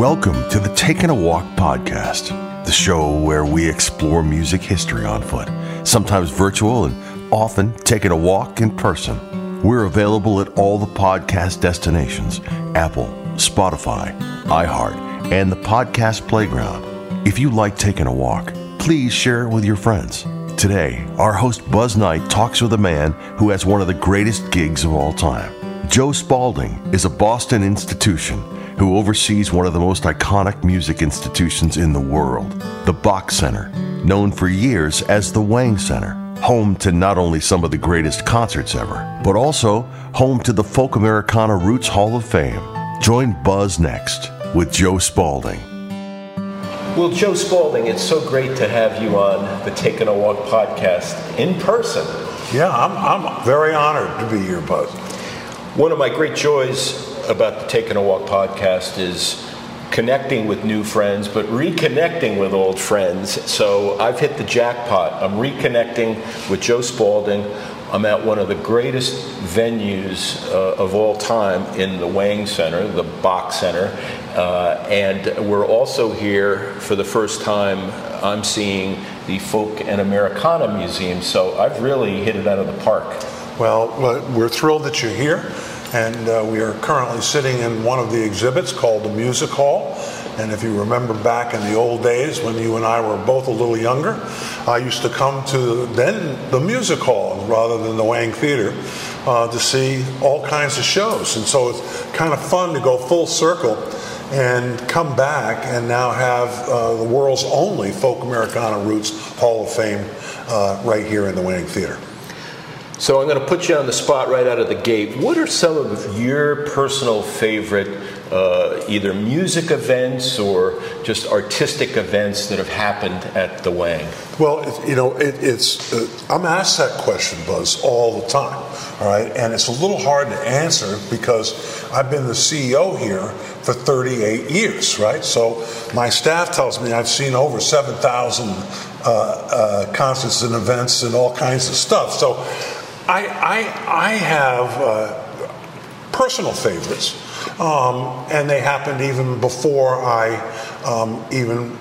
Welcome 0.00 0.48
to 0.48 0.58
the 0.58 0.74
Taking 0.74 1.10
a 1.10 1.14
Walk 1.14 1.44
podcast, 1.56 2.30
the 2.64 2.72
show 2.72 3.20
where 3.20 3.44
we 3.44 3.68
explore 3.68 4.22
music 4.22 4.62
history 4.62 5.04
on 5.04 5.20
foot, 5.20 5.46
sometimes 5.86 6.30
virtual 6.30 6.86
and 6.86 7.30
often 7.30 7.74
taking 7.80 8.10
a 8.10 8.16
walk 8.16 8.62
in 8.62 8.74
person. 8.74 9.62
We're 9.62 9.84
available 9.84 10.40
at 10.40 10.48
all 10.58 10.78
the 10.78 10.86
podcast 10.86 11.60
destinations 11.60 12.40
Apple, 12.74 13.08
Spotify, 13.34 14.18
iHeart, 14.44 14.96
and 15.32 15.52
the 15.52 15.56
Podcast 15.56 16.26
Playground. 16.26 17.28
If 17.28 17.38
you 17.38 17.50
like 17.50 17.76
taking 17.76 18.06
a 18.06 18.14
walk, 18.14 18.54
please 18.78 19.12
share 19.12 19.42
it 19.42 19.50
with 19.50 19.66
your 19.66 19.76
friends. 19.76 20.22
Today, 20.56 21.06
our 21.18 21.34
host 21.34 21.70
Buzz 21.70 21.98
Knight 21.98 22.30
talks 22.30 22.62
with 22.62 22.72
a 22.72 22.78
man 22.78 23.12
who 23.36 23.50
has 23.50 23.66
one 23.66 23.82
of 23.82 23.86
the 23.86 23.92
greatest 23.92 24.50
gigs 24.50 24.82
of 24.82 24.94
all 24.94 25.12
time. 25.12 25.52
Joe 25.90 26.12
Spaulding 26.12 26.88
is 26.90 27.04
a 27.04 27.10
Boston 27.10 27.62
institution 27.62 28.42
who 28.80 28.96
oversees 28.96 29.52
one 29.52 29.66
of 29.66 29.74
the 29.74 29.78
most 29.78 30.04
iconic 30.04 30.64
music 30.64 31.02
institutions 31.02 31.76
in 31.76 31.92
the 31.92 32.00
world, 32.00 32.50
the 32.86 32.94
Boch 32.94 33.30
Center, 33.30 33.68
known 34.06 34.32
for 34.32 34.48
years 34.48 35.02
as 35.02 35.30
the 35.30 35.42
Wang 35.42 35.76
Center, 35.76 36.14
home 36.40 36.74
to 36.74 36.90
not 36.90 37.18
only 37.18 37.40
some 37.40 37.62
of 37.62 37.70
the 37.70 37.76
greatest 37.76 38.24
concerts 38.24 38.74
ever, 38.74 39.20
but 39.22 39.36
also 39.36 39.82
home 40.14 40.40
to 40.40 40.54
the 40.54 40.64
Folk 40.64 40.96
Americana 40.96 41.58
Roots 41.58 41.88
Hall 41.88 42.16
of 42.16 42.24
Fame. 42.24 42.58
Join 43.02 43.36
Buzz 43.42 43.78
next 43.78 44.30
with 44.54 44.72
Joe 44.72 44.96
Spaulding. 44.96 45.60
Well, 46.96 47.10
Joe 47.10 47.34
Spaulding, 47.34 47.86
it's 47.86 48.02
so 48.02 48.26
great 48.30 48.56
to 48.56 48.66
have 48.66 49.02
you 49.02 49.10
on 49.18 49.62
the 49.66 49.72
Taking 49.72 50.08
a 50.08 50.14
Walk 50.14 50.38
podcast 50.46 51.38
in 51.38 51.60
person. 51.60 52.06
Yeah, 52.50 52.70
I'm, 52.70 52.96
I'm 52.96 53.44
very 53.44 53.74
honored 53.74 54.18
to 54.20 54.34
be 54.34 54.42
here, 54.42 54.62
Buzz. 54.62 54.90
One 55.76 55.92
of 55.92 55.98
my 55.98 56.08
great 56.08 56.34
joys 56.34 57.09
about 57.30 57.60
the 57.60 57.66
Taking 57.68 57.96
a 57.96 58.02
Walk 58.02 58.22
podcast 58.22 58.98
is 58.98 59.48
connecting 59.92 60.48
with 60.48 60.64
new 60.64 60.82
friends, 60.82 61.28
but 61.28 61.46
reconnecting 61.46 62.40
with 62.40 62.52
old 62.52 62.78
friends. 62.78 63.30
So 63.48 63.98
I've 64.00 64.18
hit 64.18 64.36
the 64.36 64.44
jackpot. 64.44 65.22
I'm 65.22 65.34
reconnecting 65.34 66.16
with 66.50 66.60
Joe 66.60 66.80
Spaulding. 66.80 67.44
I'm 67.92 68.04
at 68.04 68.24
one 68.24 68.40
of 68.40 68.48
the 68.48 68.56
greatest 68.56 69.26
venues 69.42 70.44
uh, 70.48 70.82
of 70.82 70.94
all 70.94 71.16
time 71.16 71.62
in 71.78 71.98
the 71.98 72.06
Wang 72.06 72.46
Center, 72.46 72.86
the 72.88 73.04
Boch 73.04 73.52
Center. 73.52 73.96
Uh, 74.36 74.84
and 74.88 75.48
we're 75.48 75.66
also 75.66 76.12
here 76.12 76.74
for 76.80 76.96
the 76.96 77.04
first 77.04 77.42
time. 77.42 77.78
I'm 78.24 78.42
seeing 78.42 79.04
the 79.28 79.38
Folk 79.38 79.80
and 79.82 80.00
Americana 80.00 80.76
Museum. 80.76 81.22
So 81.22 81.58
I've 81.58 81.80
really 81.80 82.22
hit 82.22 82.34
it 82.34 82.48
out 82.48 82.58
of 82.58 82.66
the 82.66 82.84
park. 82.84 83.06
Well, 83.58 83.88
we're 84.34 84.48
thrilled 84.48 84.84
that 84.84 85.02
you're 85.02 85.12
here 85.12 85.52
and 85.92 86.28
uh, 86.28 86.46
we 86.48 86.60
are 86.60 86.74
currently 86.74 87.20
sitting 87.20 87.58
in 87.58 87.82
one 87.82 87.98
of 87.98 88.12
the 88.12 88.24
exhibits 88.24 88.72
called 88.72 89.02
the 89.02 89.08
Music 89.08 89.50
Hall. 89.50 89.96
And 90.38 90.52
if 90.52 90.62
you 90.62 90.78
remember 90.78 91.14
back 91.22 91.52
in 91.52 91.60
the 91.62 91.74
old 91.74 92.02
days 92.02 92.40
when 92.40 92.56
you 92.56 92.76
and 92.76 92.84
I 92.84 93.00
were 93.00 93.22
both 93.26 93.48
a 93.48 93.50
little 93.50 93.76
younger, 93.76 94.18
I 94.66 94.78
used 94.78 95.02
to 95.02 95.08
come 95.08 95.44
to 95.46 95.86
then 95.86 96.50
the 96.50 96.60
Music 96.60 97.00
Hall 97.00 97.44
rather 97.46 97.76
than 97.78 97.96
the 97.96 98.04
Wang 98.04 98.30
Theater 98.32 98.72
uh, 99.26 99.50
to 99.50 99.58
see 99.58 100.04
all 100.22 100.46
kinds 100.46 100.78
of 100.78 100.84
shows. 100.84 101.36
And 101.36 101.44
so 101.44 101.70
it's 101.70 102.10
kind 102.12 102.32
of 102.32 102.40
fun 102.40 102.72
to 102.74 102.80
go 102.80 102.96
full 102.96 103.26
circle 103.26 103.76
and 104.30 104.78
come 104.88 105.16
back 105.16 105.66
and 105.66 105.88
now 105.88 106.12
have 106.12 106.68
uh, 106.68 106.94
the 106.94 107.04
world's 107.04 107.44
only 107.44 107.90
Folk 107.90 108.22
Americana 108.22 108.78
Roots 108.84 109.36
Hall 109.38 109.64
of 109.64 109.72
Fame 109.72 110.08
uh, 110.48 110.80
right 110.84 111.04
here 111.04 111.26
in 111.26 111.34
the 111.34 111.42
Wang 111.42 111.64
Theater. 111.64 111.98
So 113.00 113.18
I'm 113.18 113.26
going 113.26 113.40
to 113.40 113.46
put 113.46 113.66
you 113.70 113.76
on 113.76 113.86
the 113.86 113.94
spot 113.94 114.28
right 114.28 114.46
out 114.46 114.58
of 114.58 114.68
the 114.68 114.74
gate. 114.74 115.16
What 115.16 115.38
are 115.38 115.46
some 115.46 115.78
of 115.78 116.20
your 116.20 116.66
personal 116.66 117.22
favorite, 117.22 117.88
uh, 118.30 118.84
either 118.90 119.14
music 119.14 119.70
events 119.70 120.38
or 120.38 120.82
just 121.02 121.26
artistic 121.26 121.96
events 121.96 122.48
that 122.48 122.58
have 122.58 122.68
happened 122.68 123.24
at 123.34 123.64
the 123.64 123.70
Wang? 123.70 124.06
Well, 124.38 124.86
you 124.86 124.96
know, 124.96 125.16
it, 125.16 125.34
it's 125.42 125.94
uh, 125.94 126.06
I'm 126.28 126.44
asked 126.44 126.76
that 126.76 126.90
question, 127.00 127.38
Buzz, 127.46 127.82
all 127.82 128.20
the 128.20 128.28
time. 128.28 128.62
All 129.00 129.08
right, 129.08 129.32
and 129.34 129.54
it's 129.54 129.68
a 129.68 129.72
little 129.72 129.98
hard 129.98 130.28
to 130.28 130.38
answer 130.38 130.98
because 131.08 131.90
I've 131.92 132.10
been 132.10 132.26
the 132.26 132.34
CEO 132.34 132.98
here 132.98 133.28
for 133.62 133.72
38 133.72 134.50
years, 134.50 134.98
right? 134.98 135.24
So 135.24 135.66
my 135.94 136.10
staff 136.10 136.52
tells 136.52 136.78
me 136.82 136.92
I've 136.92 137.08
seen 137.08 137.34
over 137.34 137.60
7,000 137.60 138.48
uh, 138.50 139.10
uh, 139.10 139.92
concerts 139.94 140.42
and 140.42 140.54
events 140.54 141.02
and 141.02 141.14
all 141.14 141.34
kinds 141.34 141.70
of 141.70 141.74
stuff. 141.74 142.12
So 142.12 142.36
I, 143.10 143.26
I, 143.26 144.06
I 144.06 144.10
have 144.12 144.70
uh, 144.80 146.12
personal 146.12 146.52
favorites, 146.52 147.16
um, 147.58 148.24
and 148.30 148.48
they 148.48 148.60
happened 148.60 149.00
even 149.00 149.40
before 149.40 149.96
I 149.96 150.36
um, 150.84 151.24
even 151.32 151.76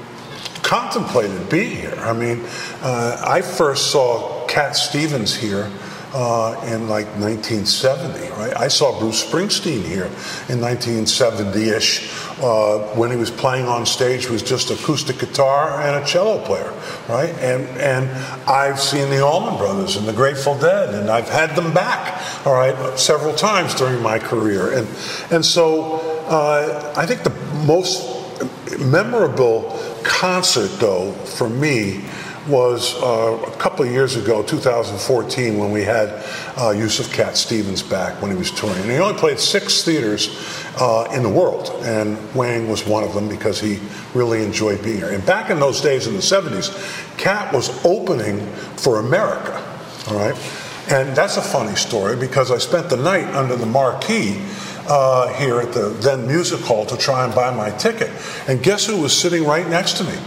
contemplated 0.64 1.48
being 1.48 1.76
here. 1.76 1.94
I 2.00 2.14
mean, 2.14 2.44
uh, 2.82 3.24
I 3.24 3.44
first 3.44 3.92
saw 3.92 4.48
Cat 4.48 4.76
Stevens 4.76 5.36
here 5.36 5.72
uh, 6.14 6.60
in 6.66 6.90
like 6.90 7.08
1970, 7.18 8.30
right? 8.32 8.56
I 8.58 8.68
saw 8.68 9.00
Bruce 9.00 9.24
Springsteen 9.24 9.84
here 9.84 10.06
in 10.48 10.60
1970-ish 10.60 12.12
uh, 12.42 12.80
when 12.96 13.12
he 13.12 13.18
was 13.18 13.30
playing 13.30 13.68
on 13.68 13.86
stage 13.86 14.30
with 14.30 14.46
just 14.46 14.72
acoustic 14.72 15.20
guitar 15.20 15.82
and 15.82 16.04
a 16.04 16.08
cello 16.08 16.44
player, 16.46 16.74
right? 17.08 17.30
And 17.40 17.68
and 17.80 18.10
I've 18.48 18.80
seen 18.80 19.10
the 19.10 19.24
Allman 19.24 19.58
Brothers 19.58 19.98
and 19.98 20.08
the 20.08 20.14
Grateful 20.14 20.58
Dead, 20.58 20.96
and 20.96 21.10
I've 21.10 21.30
had 21.30 21.56
them 21.56 21.74
back, 21.74 22.46
all 22.46 22.54
right, 22.54 22.98
several 22.98 23.34
times 23.34 23.76
during 23.76 24.02
my 24.02 24.18
career, 24.20 24.78
and 24.78 24.88
and 25.32 25.46
so 25.46 26.00
uh, 26.28 26.94
I 26.96 27.06
think 27.06 27.24
the 27.24 27.36
most 27.66 28.20
memorable 28.80 29.78
concert, 30.04 30.72
though, 30.80 31.12
for 31.12 31.50
me 31.50 32.04
was 32.48 32.96
uh, 33.02 33.38
a 33.48 33.58
couple 33.58 33.86
of 33.86 33.92
years 33.92 34.16
ago, 34.16 34.44
2014, 34.44 35.58
when 35.58 35.72
we 35.72 35.84
had 35.84 36.24
uh, 36.58 36.72
Yusuf 36.72 37.12
Cat 37.14 37.38
Stevens 37.38 37.84
back 37.84 38.22
when 38.22 38.32
he 38.32 38.38
was 38.38 38.52
touring. 38.52 38.80
And 38.82 38.92
he 38.92 38.98
only 38.98 39.18
played 39.20 39.40
six 39.40 39.84
theaters 39.84 40.30
uh, 40.80 41.10
in 41.14 41.24
the 41.24 41.30
world, 41.30 41.70
and 41.84 42.18
Wang 42.34 42.70
was 42.70 42.86
one 42.86 43.04
of 43.04 43.14
them 43.14 43.28
because 43.28 43.60
he 43.60 43.80
really 44.14 44.44
enjoyed 44.44 44.82
being 44.84 44.98
here. 44.98 45.10
And 45.10 45.26
back 45.26 45.50
in 45.50 45.60
those 45.60 45.82
days 45.82 46.08
in 46.08 46.14
the 46.14 46.20
70s, 46.20 47.18
Cat 47.18 47.54
was 47.54 47.86
opening 47.86 48.46
for 48.78 49.00
America, 49.00 49.54
all 50.10 50.18
right? 50.18 50.36
And 50.90 51.16
that's 51.16 51.38
a 51.38 51.42
funny 51.42 51.76
story 51.76 52.16
because 52.16 52.52
I 52.52 52.58
spent 52.58 52.90
the 52.90 52.98
night 52.98 53.28
under 53.36 53.56
the 53.56 53.68
marquee 53.68 54.42
uh, 54.88 55.32
here 55.36 55.60
at 55.60 55.72
the 55.72 55.90
then 56.02 56.26
music 56.26 56.62
hall 56.62 56.86
to 56.88 56.98
try 56.98 57.24
and 57.26 57.36
buy 57.36 57.56
my 57.56 57.70
ticket. 57.72 58.10
And 58.48 58.64
guess 58.64 58.88
who 58.88 59.00
was 59.00 59.16
sitting 59.16 59.44
right 59.46 59.68
next 59.70 59.98
to 59.98 60.04
me? 60.04 60.18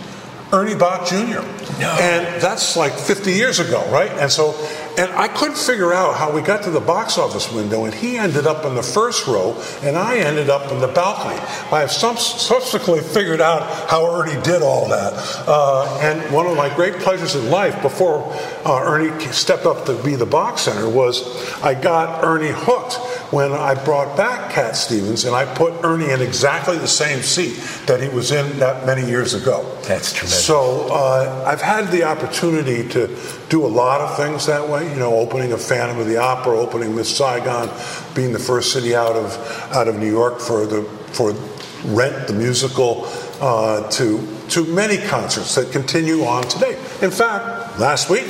Ernie 0.52 0.74
Boch 0.74 1.06
Jr. 1.06 1.40
No. 1.80 1.96
And 1.98 2.40
that's 2.42 2.76
like 2.76 2.92
50 2.92 3.32
years 3.32 3.58
ago, 3.58 3.88
right? 3.90 4.10
And 4.10 4.30
so, 4.30 4.52
and 4.98 5.10
I 5.12 5.28
couldn't 5.28 5.56
figure 5.56 5.92
out 5.92 6.16
how 6.16 6.30
we 6.32 6.42
got 6.42 6.62
to 6.64 6.70
the 6.70 6.80
box 6.80 7.18
office 7.18 7.50
window, 7.52 7.84
and 7.84 7.94
he 7.94 8.18
ended 8.18 8.46
up 8.46 8.64
in 8.64 8.74
the 8.74 8.82
first 8.82 9.26
row, 9.26 9.60
and 9.82 9.96
I 9.96 10.18
ended 10.18 10.50
up 10.50 10.70
in 10.70 10.80
the 10.80 10.88
balcony. 10.88 11.38
I 11.72 11.80
have 11.80 11.92
some, 11.92 12.16
subsequently 12.16 13.02
figured 13.02 13.40
out 13.40 13.88
how 13.88 14.04
Ernie 14.06 14.40
did 14.42 14.62
all 14.62 14.88
that. 14.88 15.12
Uh, 15.46 15.98
and 16.02 16.32
one 16.32 16.46
of 16.46 16.56
my 16.56 16.74
great 16.74 16.94
pleasures 16.94 17.34
in 17.34 17.50
life 17.50 17.80
before 17.82 18.22
uh, 18.64 18.82
Ernie 18.84 19.18
stepped 19.32 19.66
up 19.66 19.86
to 19.86 20.02
be 20.02 20.14
the 20.14 20.26
Boch 20.26 20.58
Center 20.58 20.88
was 20.88 21.52
I 21.62 21.74
got 21.74 22.24
Ernie 22.24 22.52
hooked 22.52 22.94
when 23.32 23.52
I 23.52 23.74
brought 23.82 24.16
back 24.16 24.52
Cat 24.52 24.76
Stevens 24.76 25.24
and 25.24 25.34
I 25.34 25.46
put 25.54 25.84
Ernie 25.84 26.10
in 26.10 26.20
exactly 26.20 26.76
the 26.76 26.88
same 26.88 27.22
seat 27.22 27.56
that 27.86 28.00
he 28.00 28.08
was 28.08 28.30
in 28.30 28.58
that 28.58 28.86
many 28.86 29.06
years 29.06 29.34
ago. 29.34 29.62
That's 29.82 30.12
tremendous. 30.12 30.44
So 30.44 30.88
uh, 30.90 31.44
I've 31.46 31.62
had 31.62 31.90
the 31.90 32.04
opportunity 32.04 32.88
to 32.90 33.08
do 33.52 33.66
a 33.66 33.68
lot 33.68 34.00
of 34.00 34.16
things 34.16 34.46
that 34.46 34.66
way. 34.66 34.88
You 34.88 34.98
know, 34.98 35.14
opening 35.14 35.52
a 35.52 35.58
Phantom 35.58 35.98
of 35.98 36.06
the 36.06 36.16
Opera, 36.16 36.58
opening 36.58 36.96
Miss 36.96 37.14
Saigon, 37.14 37.68
being 38.14 38.32
the 38.32 38.38
first 38.38 38.72
city 38.72 38.96
out 38.96 39.14
of 39.14 39.36
out 39.72 39.88
of 39.88 39.98
New 39.98 40.10
York 40.10 40.40
for 40.40 40.66
the 40.66 40.82
for 41.12 41.34
Rent 41.84 42.28
the 42.28 42.32
musical, 42.32 43.04
uh, 43.40 43.90
to 43.90 44.26
to 44.48 44.64
many 44.64 44.96
concerts 44.96 45.54
that 45.56 45.70
continue 45.70 46.24
on 46.24 46.44
today. 46.44 46.78
In 47.02 47.10
fact, 47.10 47.78
last 47.78 48.08
week 48.08 48.24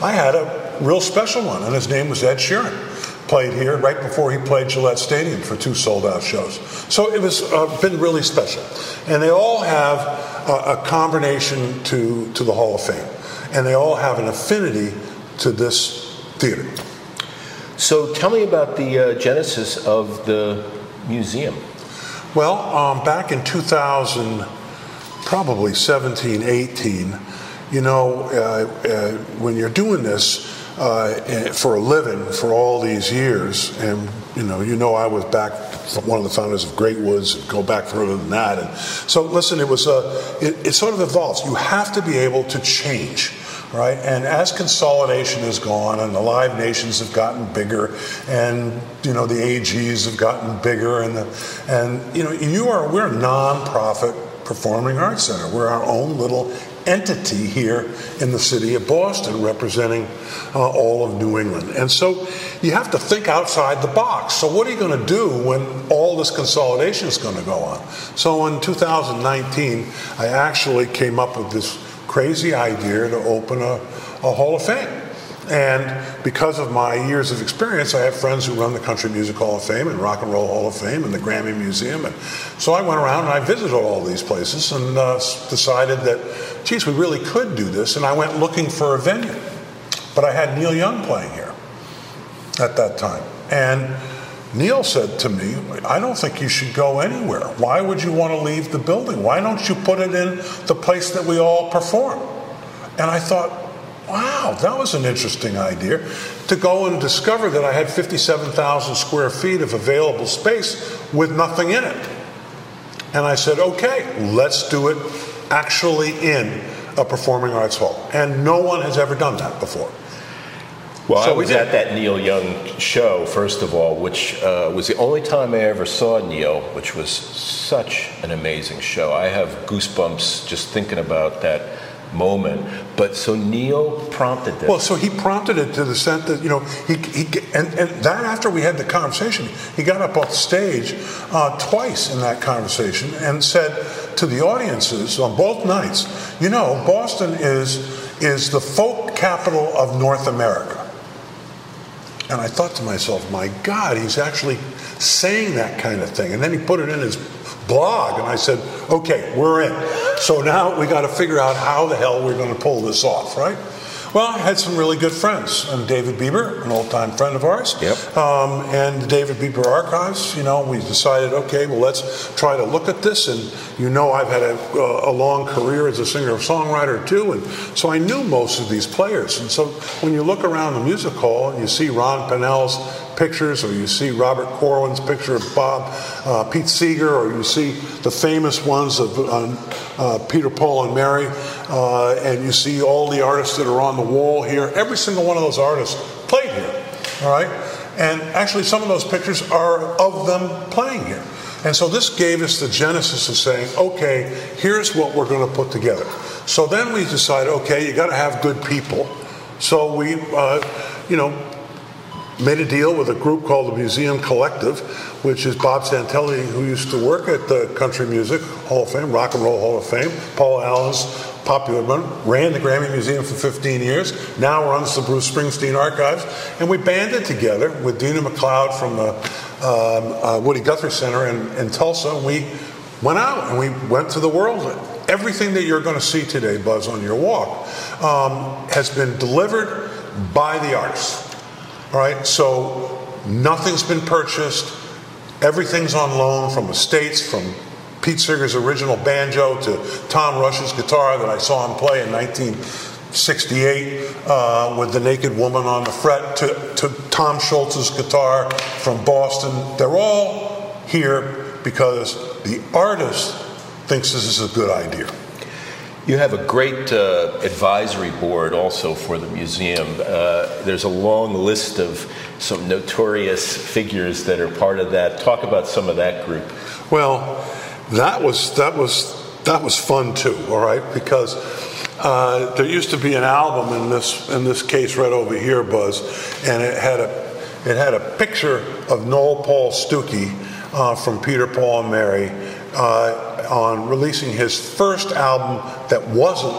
I 0.00 0.12
had 0.12 0.36
a 0.36 0.78
real 0.82 1.00
special 1.00 1.42
one, 1.44 1.64
and 1.64 1.74
his 1.74 1.88
name 1.88 2.08
was 2.08 2.22
Ed 2.22 2.36
Sheeran 2.36 2.87
played 3.28 3.52
here 3.52 3.76
right 3.76 4.00
before 4.00 4.32
he 4.32 4.38
played 4.38 4.68
Gillette 4.70 4.98
Stadium 4.98 5.42
for 5.42 5.56
two 5.56 5.74
sold 5.74 6.06
out 6.06 6.22
shows. 6.22 6.58
So 6.92 7.12
it 7.12 7.20
was 7.20 7.42
uh, 7.52 7.78
been 7.80 8.00
really 8.00 8.22
special. 8.22 8.62
And 9.06 9.22
they 9.22 9.30
all 9.30 9.60
have 9.60 9.98
a, 10.48 10.78
a 10.78 10.82
combination 10.84 11.82
to, 11.84 12.32
to 12.32 12.44
the 12.44 12.52
Hall 12.52 12.74
of 12.74 12.80
Fame. 12.80 13.08
And 13.52 13.66
they 13.66 13.74
all 13.74 13.94
have 13.94 14.18
an 14.18 14.26
affinity 14.26 14.96
to 15.38 15.52
this 15.52 16.24
theater. 16.38 16.66
So 17.76 18.12
tell 18.14 18.30
me 18.30 18.42
about 18.42 18.76
the 18.76 18.98
uh, 18.98 19.14
genesis 19.14 19.86
of 19.86 20.26
the 20.26 20.68
museum. 21.06 21.54
Well, 22.34 22.54
um, 22.54 23.04
back 23.04 23.30
in 23.30 23.44
2000, 23.44 24.44
probably 25.24 25.74
17, 25.74 26.42
18, 26.42 27.18
you 27.70 27.80
know, 27.80 28.22
uh, 28.32 28.88
uh, 28.88 29.12
when 29.38 29.56
you're 29.56 29.70
doing 29.70 30.02
this, 30.02 30.57
uh, 30.78 31.52
for 31.52 31.76
a 31.76 31.80
living 31.80 32.24
for 32.32 32.52
all 32.52 32.80
these 32.80 33.12
years. 33.12 33.78
And 33.80 34.08
you 34.36 34.42
know, 34.42 34.60
you 34.60 34.76
know, 34.76 34.94
I 34.94 35.06
was 35.06 35.24
back 35.26 35.52
one 36.04 36.18
of 36.18 36.24
the 36.24 36.30
founders 36.30 36.64
of 36.64 36.76
Great 36.76 36.98
Woods. 36.98 37.34
Go 37.46 37.62
back 37.62 37.84
further 37.84 38.16
than 38.16 38.30
that. 38.30 38.58
And 38.58 38.76
so, 38.78 39.22
listen, 39.22 39.60
it 39.60 39.68
was 39.68 39.86
a. 39.86 40.38
It, 40.40 40.68
it 40.68 40.72
sort 40.74 40.94
of 40.94 41.00
evolves. 41.00 41.44
You 41.44 41.54
have 41.54 41.92
to 41.92 42.02
be 42.02 42.16
able 42.18 42.44
to 42.44 42.58
change 42.60 43.32
right? 43.72 43.98
And 43.98 44.24
as 44.24 44.50
consolidation 44.50 45.42
has 45.42 45.58
gone 45.58 46.00
and 46.00 46.14
the 46.14 46.20
live 46.20 46.56
nations 46.56 47.00
have 47.00 47.12
gotten 47.12 47.52
bigger 47.52 47.94
and 48.26 48.80
you 49.02 49.12
know 49.12 49.26
the 49.26 49.34
AGs 49.34 50.06
have 50.06 50.16
gotten 50.16 50.58
bigger 50.62 51.02
and 51.02 51.14
the 51.14 51.64
and 51.68 52.16
you 52.16 52.24
know 52.24 52.32
you 52.32 52.68
are 52.68 52.90
we're 52.90 53.08
a 53.08 53.18
non-profit 53.18 54.14
performing 54.48 54.96
arts 54.96 55.24
center. 55.24 55.54
We're 55.54 55.68
our 55.68 55.84
own 55.84 56.16
little 56.16 56.50
entity 56.88 57.46
here 57.46 57.94
in 58.20 58.32
the 58.32 58.38
city 58.38 58.74
of 58.74 58.88
Boston 58.88 59.42
representing 59.42 60.06
uh, 60.54 60.70
all 60.70 61.06
of 61.06 61.20
New 61.20 61.38
England. 61.38 61.70
And 61.70 61.90
so 61.90 62.26
you 62.62 62.72
have 62.72 62.90
to 62.92 62.98
think 62.98 63.28
outside 63.28 63.82
the 63.82 63.92
box. 63.92 64.34
So, 64.34 64.52
what 64.52 64.66
are 64.66 64.70
you 64.70 64.78
going 64.78 64.98
to 64.98 65.06
do 65.06 65.28
when 65.46 65.64
all 65.90 66.16
this 66.16 66.30
consolidation 66.30 67.06
is 67.06 67.18
going 67.18 67.36
to 67.36 67.44
go 67.44 67.58
on? 67.58 67.86
So, 68.16 68.46
in 68.46 68.60
2019, 68.60 69.86
I 70.18 70.26
actually 70.26 70.86
came 70.86 71.18
up 71.18 71.36
with 71.36 71.50
this 71.50 71.78
crazy 72.08 72.54
idea 72.54 73.10
to 73.10 73.16
open 73.18 73.60
a, 73.60 73.74
a 73.74 74.32
Hall 74.32 74.56
of 74.56 74.62
Fame. 74.62 74.97
And 75.50 76.24
because 76.24 76.58
of 76.58 76.70
my 76.70 76.94
years 76.94 77.30
of 77.30 77.40
experience, 77.40 77.94
I 77.94 78.00
have 78.00 78.14
friends 78.14 78.46
who 78.46 78.54
run 78.54 78.74
the 78.74 78.80
Country 78.80 79.10
Music 79.10 79.36
Hall 79.36 79.56
of 79.56 79.64
Fame 79.64 79.88
and 79.88 79.98
Rock 79.98 80.22
and 80.22 80.30
Roll 80.30 80.46
Hall 80.46 80.68
of 80.68 80.76
Fame 80.76 81.04
and 81.04 81.12
the 81.12 81.18
Grammy 81.18 81.56
Museum. 81.56 82.04
And 82.04 82.14
so 82.58 82.74
I 82.74 82.82
went 82.82 83.00
around 83.00 83.24
and 83.24 83.32
I 83.32 83.40
visited 83.40 83.74
all 83.74 84.04
these 84.04 84.22
places 84.22 84.72
and 84.72 84.96
uh, 84.98 85.14
decided 85.48 86.00
that, 86.00 86.64
geez, 86.64 86.86
we 86.86 86.92
really 86.92 87.24
could 87.24 87.56
do 87.56 87.64
this. 87.64 87.96
And 87.96 88.04
I 88.04 88.12
went 88.12 88.38
looking 88.38 88.68
for 88.68 88.94
a 88.94 88.98
venue. 88.98 89.34
But 90.14 90.24
I 90.24 90.32
had 90.32 90.58
Neil 90.58 90.74
Young 90.74 91.04
playing 91.04 91.32
here 91.32 91.54
at 92.60 92.76
that 92.76 92.98
time. 92.98 93.22
And 93.50 93.96
Neil 94.54 94.82
said 94.82 95.18
to 95.20 95.28
me, 95.28 95.54
I 95.84 96.00
don't 96.00 96.16
think 96.16 96.40
you 96.40 96.48
should 96.48 96.74
go 96.74 97.00
anywhere. 97.00 97.46
Why 97.58 97.80
would 97.80 98.02
you 98.02 98.12
want 98.12 98.32
to 98.32 98.40
leave 98.40 98.72
the 98.72 98.78
building? 98.78 99.22
Why 99.22 99.40
don't 99.40 99.68
you 99.68 99.74
put 99.74 100.00
it 100.00 100.14
in 100.14 100.38
the 100.66 100.74
place 100.74 101.12
that 101.12 101.24
we 101.24 101.38
all 101.38 101.70
perform? 101.70 102.18
And 102.92 103.10
I 103.10 103.20
thought, 103.20 103.67
that 104.54 104.78
was 104.78 104.94
an 104.94 105.04
interesting 105.04 105.56
idea 105.56 106.06
to 106.48 106.56
go 106.56 106.86
and 106.86 107.00
discover 107.00 107.50
that 107.50 107.64
I 107.64 107.72
had 107.72 107.90
57,000 107.90 108.94
square 108.94 109.30
feet 109.30 109.60
of 109.60 109.74
available 109.74 110.26
space 110.26 110.98
with 111.12 111.36
nothing 111.36 111.70
in 111.70 111.84
it. 111.84 112.08
And 113.14 113.24
I 113.24 113.34
said, 113.34 113.58
okay, 113.58 114.32
let's 114.32 114.68
do 114.68 114.88
it 114.88 114.98
actually 115.50 116.10
in 116.20 116.60
a 116.96 117.04
performing 117.04 117.52
arts 117.52 117.76
hall. 117.76 118.08
And 118.12 118.44
no 118.44 118.60
one 118.60 118.82
has 118.82 118.98
ever 118.98 119.14
done 119.14 119.36
that 119.38 119.60
before. 119.60 119.90
Well, 121.08 121.24
so 121.24 121.32
I 121.32 121.36
was 121.36 121.50
at 121.50 121.72
that 121.72 121.94
Neil 121.94 122.20
Young 122.20 122.66
show, 122.78 123.24
first 123.24 123.62
of 123.62 123.72
all, 123.72 123.96
which 123.96 124.42
uh, 124.42 124.70
was 124.74 124.88
the 124.88 124.96
only 124.96 125.22
time 125.22 125.54
I 125.54 125.60
ever 125.60 125.86
saw 125.86 126.18
Neil, 126.18 126.60
which 126.74 126.94
was 126.94 127.08
such 127.08 128.10
an 128.22 128.30
amazing 128.30 128.80
show. 128.80 129.14
I 129.14 129.28
have 129.28 129.48
goosebumps 129.64 130.46
just 130.46 130.68
thinking 130.68 130.98
about 130.98 131.40
that 131.40 131.62
moment. 132.12 132.66
But 132.96 133.16
so 133.16 133.34
Neil 133.34 134.06
prompted 134.10 134.54
this. 134.60 134.68
Well, 134.68 134.80
so 134.80 134.94
he 134.94 135.10
prompted 135.10 135.58
it 135.58 135.74
to 135.74 135.84
the 135.84 135.94
sense 135.94 136.24
that 136.26 136.42
you 136.42 136.48
know 136.48 136.60
he, 136.60 136.96
he 136.96 137.24
and, 137.54 137.68
and 137.74 137.90
that 138.04 138.24
after 138.24 138.50
we 138.50 138.62
had 138.62 138.76
the 138.76 138.84
conversation, 138.84 139.48
he 139.76 139.82
got 139.82 140.00
up 140.00 140.16
off 140.16 140.32
stage 140.32 140.94
uh, 141.32 141.58
twice 141.58 142.12
in 142.12 142.20
that 142.20 142.42
conversation 142.42 143.14
and 143.20 143.42
said 143.42 144.16
to 144.16 144.26
the 144.26 144.44
audiences 144.44 145.18
on 145.20 145.36
both 145.36 145.64
nights, 145.64 146.36
you 146.40 146.48
know, 146.48 146.82
Boston 146.86 147.34
is 147.34 148.08
is 148.20 148.50
the 148.50 148.60
folk 148.60 149.14
capital 149.14 149.76
of 149.76 149.98
North 149.98 150.26
America. 150.26 150.84
And 152.30 152.40
I 152.40 152.48
thought 152.48 152.74
to 152.76 152.82
myself, 152.82 153.30
my 153.30 153.48
God, 153.62 153.96
he's 153.96 154.18
actually 154.18 154.56
saying 154.98 155.54
that 155.54 155.80
kind 155.80 156.02
of 156.02 156.10
thing. 156.10 156.32
And 156.32 156.42
then 156.42 156.52
he 156.52 156.58
put 156.58 156.80
it 156.80 156.88
in 156.88 156.98
his 156.98 157.16
blog, 157.68 158.18
and 158.18 158.26
I 158.26 158.36
said, 158.36 158.58
okay, 158.90 159.32
we're 159.36 159.62
in. 159.62 160.18
So 160.18 160.40
now 160.40 160.78
we 160.80 160.86
got 160.86 161.02
to 161.02 161.08
figure 161.08 161.38
out 161.38 161.54
how 161.54 161.86
the 161.86 161.96
hell 161.96 162.24
we're 162.24 162.36
going 162.36 162.54
to 162.54 162.60
pull 162.60 162.80
this 162.80 163.04
off, 163.04 163.36
right? 163.36 163.56
Well, 164.14 164.26
I 164.26 164.38
had 164.38 164.58
some 164.58 164.74
really 164.74 164.96
good 164.96 165.12
friends. 165.12 165.68
And 165.68 165.86
David 165.86 166.14
Bieber, 166.14 166.64
an 166.64 166.72
old 166.72 166.90
time 166.90 167.10
friend 167.10 167.36
of 167.36 167.44
ours. 167.44 167.76
Yep. 167.80 168.16
Um, 168.16 168.62
and 168.74 169.02
the 169.02 169.06
David 169.06 169.36
Bieber 169.36 169.66
Archives, 169.66 170.34
you 170.34 170.42
know, 170.42 170.62
we 170.62 170.78
decided, 170.78 171.34
okay, 171.34 171.66
well, 171.66 171.78
let's 171.78 172.34
try 172.34 172.56
to 172.56 172.64
look 172.64 172.88
at 172.88 173.02
this. 173.02 173.28
And 173.28 173.78
you 173.78 173.90
know, 173.90 174.12
I've 174.12 174.28
had 174.28 174.42
a, 174.42 174.54
a 174.78 175.12
long 175.12 175.46
career 175.46 175.88
as 175.88 175.98
a 175.98 176.06
singer 176.06 176.32
songwriter 176.36 177.06
too. 177.06 177.32
And 177.32 177.44
so 177.76 177.90
I 177.90 177.98
knew 177.98 178.24
most 178.24 178.60
of 178.60 178.70
these 178.70 178.86
players. 178.86 179.40
And 179.40 179.50
so 179.50 179.66
when 180.00 180.14
you 180.14 180.22
look 180.22 180.42
around 180.42 180.74
the 180.74 180.84
music 180.84 181.12
hall 181.12 181.50
and 181.50 181.60
you 181.60 181.66
see 181.66 181.90
Ron 181.90 182.30
Pownall's 182.30 182.78
pictures, 183.18 183.64
or 183.64 183.72
you 183.72 183.86
see 183.86 184.10
Robert 184.10 184.46
Corwin's 184.46 185.00
picture 185.00 185.34
of 185.34 185.42
Bob, 185.54 185.92
uh, 186.24 186.44
Pete 186.44 186.68
Seeger, 186.68 187.12
or 187.14 187.32
you 187.32 187.42
see 187.42 187.72
the 188.02 188.10
famous 188.10 188.64
ones 188.64 189.00
of 189.00 189.18
uh, 189.18 189.56
uh, 189.98 190.18
Peter, 190.26 190.48
Paul, 190.48 190.84
and 190.84 190.94
Mary. 190.94 191.26
uh, 191.68 192.14
and 192.22 192.44
you 192.44 192.52
see 192.52 192.80
all 192.82 193.10
the 193.10 193.20
artists 193.20 193.56
that 193.58 193.66
are 193.66 193.80
on 193.80 193.96
the 193.96 194.02
wall 194.02 194.42
here. 194.42 194.72
Every 194.74 194.96
single 194.96 195.24
one 195.24 195.36
of 195.36 195.42
those 195.42 195.58
artists 195.58 196.00
played 196.26 196.50
here, 196.50 196.84
all 197.22 197.30
right? 197.30 197.48
And 197.98 198.22
actually, 198.22 198.62
some 198.62 198.82
of 198.82 198.88
those 198.88 199.04
pictures 199.04 199.42
are 199.50 199.80
of 200.00 200.26
them 200.26 200.48
playing 200.70 201.04
here. 201.04 201.22
And 201.64 201.74
so 201.74 201.88
this 201.88 202.16
gave 202.16 202.40
us 202.40 202.60
the 202.60 202.68
genesis 202.68 203.28
of 203.28 203.36
saying, 203.36 203.76
okay, 203.76 204.52
here's 204.58 204.94
what 204.94 205.14
we're 205.14 205.28
going 205.28 205.46
to 205.46 205.52
put 205.52 205.72
together. 205.72 206.04
So 206.46 206.66
then 206.66 206.92
we 206.92 207.00
decided, 207.00 207.50
okay, 207.50 207.88
you 207.88 207.94
got 207.94 208.06
to 208.06 208.14
have 208.14 208.40
good 208.40 208.64
people. 208.64 209.08
So 209.58 209.96
we, 209.96 210.14
uh, 210.14 210.62
you 211.08 211.16
know, 211.16 211.36
made 212.40 212.58
a 212.58 212.64
deal 212.64 212.96
with 212.96 213.08
a 213.08 213.14
group 213.14 213.44
called 213.44 213.72
the 213.72 213.76
Museum 213.76 214.20
Collective, 214.20 214.80
which 215.24 215.44
is 215.44 215.56
Bob 215.56 215.82
Santelli, 215.82 216.44
who 216.46 216.64
used 216.64 216.90
to 216.90 217.04
work 217.04 217.28
at 217.28 217.48
the 217.48 217.72
Country 217.76 218.06
Music 218.06 218.40
Hall 218.66 218.84
of 218.84 218.90
Fame, 218.90 219.10
Rock 219.10 219.34
and 219.34 219.42
Roll 219.42 219.58
Hall 219.58 219.78
of 219.78 219.86
Fame, 219.86 220.10
Paul 220.36 220.62
Allen's 220.62 221.04
popular 221.44 221.82
one, 221.82 222.02
ran 222.28 222.52
the 222.52 222.58
Grammy 222.58 222.90
Museum 222.92 223.24
for 223.24 223.34
15 223.34 223.80
years, 223.80 224.38
now 224.38 224.64
runs 224.64 224.94
the 224.94 225.02
Bruce 225.02 225.30
Springsteen 225.30 225.76
Archives, 225.76 226.24
and 226.60 226.68
we 226.68 226.76
banded 226.76 227.24
together 227.24 227.70
with 227.82 227.98
Deana 227.98 228.20
McCloud 228.20 228.78
from 228.78 228.96
the 228.96 229.14
um, 229.66 230.12
uh, 230.22 230.40
Woody 230.40 230.60
Guthrie 230.60 230.90
Center 230.90 231.26
in, 231.26 231.48
in 231.56 231.70
Tulsa. 231.70 232.22
We 232.24 232.46
went 233.02 233.18
out 233.18 233.50
and 233.50 233.58
we 233.58 233.70
went 233.88 234.10
to 234.10 234.20
the 234.20 234.28
world. 234.28 234.66
Everything 235.08 235.54
that 235.54 235.64
you're 235.64 235.80
going 235.80 235.94
to 235.94 236.00
see 236.00 236.24
today, 236.24 236.58
Buzz, 236.58 236.86
on 236.86 237.02
your 237.02 237.16
walk, 237.16 237.66
um, 238.02 238.68
has 238.68 238.94
been 238.94 239.18
delivered 239.18 239.90
by 240.34 240.58
the 240.58 240.76
artists. 240.76 241.27
All 241.90 242.00
right, 242.00 242.26
so 242.26 243.02
nothing's 243.26 243.82
been 243.82 244.02
purchased. 244.02 244.76
Everything's 245.40 245.94
on 245.94 246.18
loan 246.18 246.50
from 246.50 246.68
estates, 246.68 247.26
from 247.26 247.54
Pete 248.02 248.20
Seeger's 248.20 248.54
original 248.54 248.98
banjo 248.98 249.58
to 249.62 250.06
Tom 250.10 250.38
Rush's 250.38 250.74
guitar 250.74 251.18
that 251.18 251.30
I 251.30 251.38
saw 251.38 251.66
him 251.66 251.78
play 251.78 252.02
in 252.02 252.12
1968 252.12 254.16
uh, 254.26 254.76
with 254.78 254.92
the 254.92 255.00
Naked 255.00 255.34
Woman 255.34 255.64
on 255.64 255.84
the 255.84 255.90
fret 255.90 256.36
to, 256.36 256.74
to 256.76 256.90
Tom 257.08 257.38
Scholz's 257.38 257.90
guitar 257.90 258.50
from 258.50 259.02
Boston. 259.06 259.78
They're 259.78 259.88
all 259.88 260.76
here 260.88 261.56
because 261.64 262.16
the 262.42 262.60
artist 262.74 263.34
thinks 263.86 264.12
this 264.12 264.26
is 264.26 264.42
a 264.42 264.48
good 264.54 264.70
idea. 264.70 265.10
You 266.08 266.16
have 266.16 266.32
a 266.32 266.42
great 266.46 266.90
uh, 266.90 267.38
advisory 267.42 268.10
board 268.12 268.54
also 268.54 268.94
for 268.94 269.18
the 269.18 269.26
museum. 269.26 269.86
Uh, 270.00 270.62
there's 270.62 270.84
a 270.84 270.88
long 270.88 271.34
list 271.34 271.78
of 271.78 272.10
some 272.38 272.66
notorious 272.66 273.54
figures 273.54 274.24
that 274.24 274.40
are 274.40 274.48
part 274.48 274.80
of 274.80 274.92
that. 274.92 275.20
Talk 275.20 275.42
about 275.42 275.68
some 275.68 275.86
of 275.86 275.96
that 275.96 276.24
group. 276.24 276.50
Well, 276.90 277.44
that 277.90 278.22
was 278.22 278.56
that 278.56 278.74
was 278.74 279.22
that 279.44 279.62
was 279.62 279.76
fun 279.76 280.14
too. 280.14 280.34
All 280.48 280.64
right, 280.64 280.82
because 280.94 281.36
uh, 281.98 282.54
there 282.54 282.64
used 282.64 282.88
to 282.92 282.96
be 282.96 283.12
an 283.12 283.24
album 283.24 283.78
in 283.78 283.90
this 283.90 284.30
in 284.30 284.44
this 284.44 284.62
case 284.62 284.96
right 284.96 285.12
over 285.12 285.36
here, 285.36 285.62
Buzz, 285.62 286.00
and 286.48 286.62
it 286.62 286.78
had 286.78 287.00
a 287.00 287.10
it 287.66 287.76
had 287.76 287.92
a 287.92 288.16
picture 288.16 288.60
of 288.88 289.06
Noel 289.06 289.42
Paul 289.44 289.72
Stookey 289.72 290.32
uh, 290.72 290.94
from 290.94 291.20
Peter 291.20 291.46
Paul 291.46 291.82
and 291.82 291.90
Mary 291.90 292.30
uh, 292.72 293.27
on 293.48 293.88
releasing 293.88 294.30
his 294.30 294.58
first 294.58 295.12
album 295.12 295.64
that 295.88 296.06
wasn't 296.08 296.54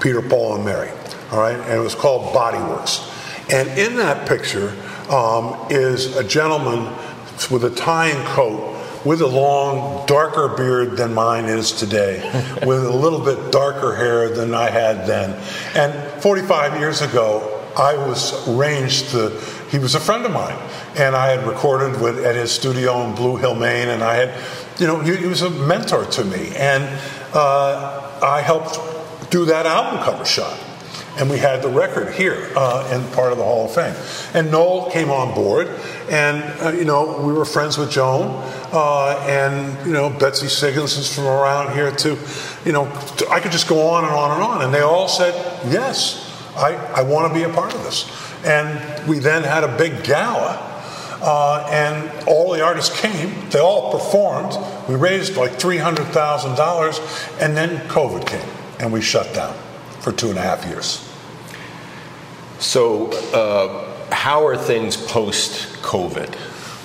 Peter 0.00 0.22
Paul 0.22 0.56
and 0.56 0.64
Mary. 0.64 0.90
All 1.32 1.40
right, 1.40 1.58
and 1.58 1.72
it 1.72 1.82
was 1.82 1.94
called 1.94 2.34
Bodyworks. 2.34 3.12
And 3.52 3.68
in 3.78 3.96
that 3.96 4.28
picture 4.28 4.70
um, 5.10 5.56
is 5.70 6.16
a 6.16 6.24
gentleman 6.24 6.92
with 7.50 7.64
a 7.64 7.70
tie 7.70 8.08
and 8.08 8.26
coat 8.28 8.76
with 9.06 9.20
a 9.20 9.26
long, 9.26 10.04
darker 10.06 10.48
beard 10.48 10.96
than 10.96 11.14
mine 11.14 11.44
is 11.44 11.70
today, 11.70 12.18
with 12.66 12.84
a 12.84 12.90
little 12.90 13.20
bit 13.20 13.52
darker 13.52 13.94
hair 13.94 14.28
than 14.28 14.52
I 14.52 14.68
had 14.68 15.06
then. 15.06 15.40
And 15.76 16.22
45 16.22 16.80
years 16.80 17.02
ago, 17.02 17.52
I 17.76 17.96
was 17.96 18.48
arranged 18.48 19.10
to, 19.10 19.30
he 19.70 19.78
was 19.78 19.94
a 19.94 20.00
friend 20.00 20.24
of 20.24 20.32
mine, 20.32 20.58
and 20.96 21.14
I 21.14 21.28
had 21.28 21.46
recorded 21.46 22.00
with, 22.00 22.24
at 22.24 22.34
his 22.34 22.50
studio 22.50 23.04
in 23.04 23.14
Blue 23.14 23.36
Hill, 23.36 23.54
Maine, 23.54 23.90
and 23.90 24.02
I 24.02 24.14
had, 24.14 24.65
you 24.78 24.86
know, 24.86 25.00
he, 25.00 25.16
he 25.16 25.26
was 25.26 25.42
a 25.42 25.50
mentor 25.50 26.04
to 26.04 26.24
me. 26.24 26.54
And 26.56 26.84
uh, 27.32 28.18
I 28.22 28.40
helped 28.40 28.78
do 29.30 29.44
that 29.46 29.66
album 29.66 30.02
cover 30.02 30.24
shot 30.24 30.58
and 31.18 31.30
we 31.30 31.38
had 31.38 31.62
the 31.62 31.68
record 31.68 32.12
here 32.14 32.50
uh, 32.56 32.88
in 32.92 33.02
part 33.14 33.32
of 33.32 33.38
the 33.38 33.44
Hall 33.44 33.66
of 33.66 33.74
Fame. 33.74 33.94
And 34.34 34.50
Noel 34.50 34.90
came 34.90 35.10
on 35.10 35.34
board, 35.34 35.68
and 36.10 36.42
uh, 36.60 36.72
you 36.72 36.84
know 36.84 37.20
we 37.22 37.32
were 37.32 37.44
friends 37.44 37.78
with 37.78 37.90
Joan, 37.90 38.42
uh, 38.72 39.24
and 39.26 39.86
you 39.86 39.92
know 39.92 40.10
Betsy 40.10 40.46
Siggins 40.46 40.98
is 40.98 41.12
from 41.12 41.24
around 41.24 41.74
here 41.74 41.90
too. 41.90 42.18
You 42.64 42.72
know 42.72 42.84
I 43.30 43.40
could 43.40 43.52
just 43.52 43.68
go 43.68 43.88
on 43.88 44.04
and 44.04 44.12
on 44.12 44.32
and 44.32 44.42
on, 44.42 44.62
and 44.62 44.74
they 44.74 44.82
all 44.82 45.08
said 45.08 45.34
yes, 45.70 46.22
I, 46.56 46.74
I 46.94 47.02
want 47.02 47.32
to 47.32 47.38
be 47.38 47.44
a 47.44 47.52
part 47.52 47.74
of 47.74 47.82
this. 47.84 48.10
And 48.44 49.08
we 49.08 49.18
then 49.18 49.42
had 49.42 49.64
a 49.64 49.76
big 49.76 50.04
gala. 50.04 50.75
Uh, 51.26 51.66
and 51.72 52.28
all 52.28 52.52
the 52.52 52.62
artists 52.62 53.00
came. 53.00 53.34
They 53.50 53.58
all 53.58 53.90
performed. 53.90 54.56
We 54.88 54.94
raised 54.94 55.36
like 55.36 55.58
three 55.58 55.78
hundred 55.78 56.06
thousand 56.06 56.54
dollars, 56.54 57.00
and 57.40 57.56
then 57.56 57.78
COVID 57.88 58.26
came, 58.26 58.48
and 58.78 58.92
we 58.92 59.02
shut 59.02 59.34
down 59.34 59.56
for 60.00 60.12
two 60.12 60.30
and 60.30 60.38
a 60.38 60.42
half 60.42 60.64
years. 60.66 61.02
So, 62.60 63.10
uh, 63.34 64.14
how 64.14 64.46
are 64.46 64.56
things 64.56 64.96
post 64.96 65.82
COVID? 65.82 66.34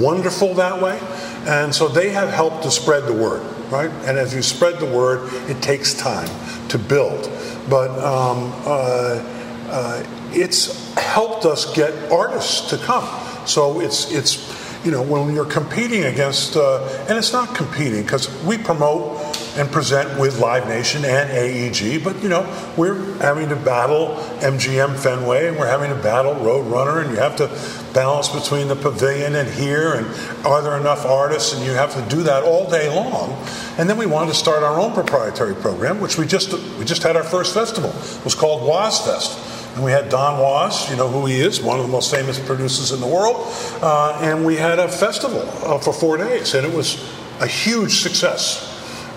wonderful 0.00 0.54
that 0.54 0.80
way. 0.80 0.98
And 1.46 1.74
so 1.74 1.88
they 1.88 2.10
have 2.10 2.30
helped 2.30 2.62
to 2.62 2.70
spread 2.70 3.04
the 3.06 3.12
word, 3.12 3.42
right? 3.70 3.90
And 4.06 4.16
as 4.16 4.34
you 4.34 4.42
spread 4.42 4.78
the 4.78 4.86
word, 4.86 5.28
it 5.50 5.60
takes 5.60 5.92
time 5.94 6.28
to 6.68 6.78
build. 6.78 7.30
But 7.68 7.90
um, 7.98 8.52
uh, 8.64 9.20
uh, 9.68 10.06
it's 10.32 10.94
helped 10.94 11.44
us 11.44 11.74
get 11.74 12.12
artists 12.12 12.70
to 12.70 12.78
come. 12.78 13.06
So 13.46 13.80
it's 13.80 14.12
it's 14.12 14.51
you 14.84 14.90
know 14.90 15.02
when 15.02 15.34
you're 15.34 15.44
competing 15.44 16.04
against, 16.04 16.56
uh, 16.56 16.84
and 17.08 17.16
it's 17.16 17.32
not 17.32 17.54
competing 17.54 18.02
because 18.02 18.28
we 18.44 18.58
promote 18.58 19.18
and 19.56 19.70
present 19.70 20.18
with 20.18 20.38
Live 20.38 20.66
Nation 20.66 21.04
and 21.04 21.30
AEG, 21.30 22.02
but 22.02 22.20
you 22.22 22.28
know 22.28 22.42
we're 22.76 23.16
having 23.18 23.48
to 23.50 23.56
battle 23.56 24.16
MGM 24.40 24.98
Fenway 24.98 25.48
and 25.48 25.58
we're 25.58 25.66
having 25.66 25.90
to 25.90 26.02
battle 26.02 26.34
Roadrunner, 26.34 27.02
and 27.02 27.10
you 27.10 27.16
have 27.16 27.36
to 27.36 27.48
balance 27.92 28.28
between 28.28 28.68
the 28.68 28.76
pavilion 28.76 29.34
and 29.34 29.48
here, 29.48 29.92
and 29.92 30.06
are 30.46 30.62
there 30.62 30.76
enough 30.76 31.04
artists, 31.04 31.52
and 31.52 31.64
you 31.64 31.72
have 31.72 31.94
to 31.94 32.14
do 32.14 32.22
that 32.22 32.42
all 32.42 32.68
day 32.70 32.88
long. 32.88 33.30
And 33.78 33.88
then 33.88 33.98
we 33.98 34.06
wanted 34.06 34.30
to 34.30 34.36
start 34.36 34.62
our 34.62 34.80
own 34.80 34.92
proprietary 34.92 35.54
program, 35.54 36.00
which 36.00 36.18
we 36.18 36.26
just 36.26 36.52
we 36.78 36.84
just 36.84 37.02
had 37.02 37.16
our 37.16 37.24
first 37.24 37.54
festival. 37.54 37.90
It 37.90 38.24
was 38.24 38.34
called 38.34 38.62
Wozfest. 38.62 39.51
And 39.74 39.84
we 39.84 39.90
had 39.90 40.08
Don 40.08 40.38
Was, 40.38 40.90
you 40.90 40.96
know 40.96 41.08
who 41.08 41.26
he 41.26 41.40
is, 41.40 41.60
one 41.60 41.78
of 41.78 41.86
the 41.86 41.92
most 41.92 42.14
famous 42.14 42.38
producers 42.38 42.92
in 42.92 43.00
the 43.00 43.06
world. 43.06 43.36
Uh, 43.82 44.18
and 44.22 44.44
we 44.44 44.56
had 44.56 44.78
a 44.78 44.88
festival 44.88 45.40
uh, 45.64 45.78
for 45.78 45.92
four 45.92 46.16
days, 46.18 46.54
and 46.54 46.66
it 46.66 46.74
was 46.74 47.02
a 47.40 47.46
huge 47.46 48.00
success. 48.00 48.68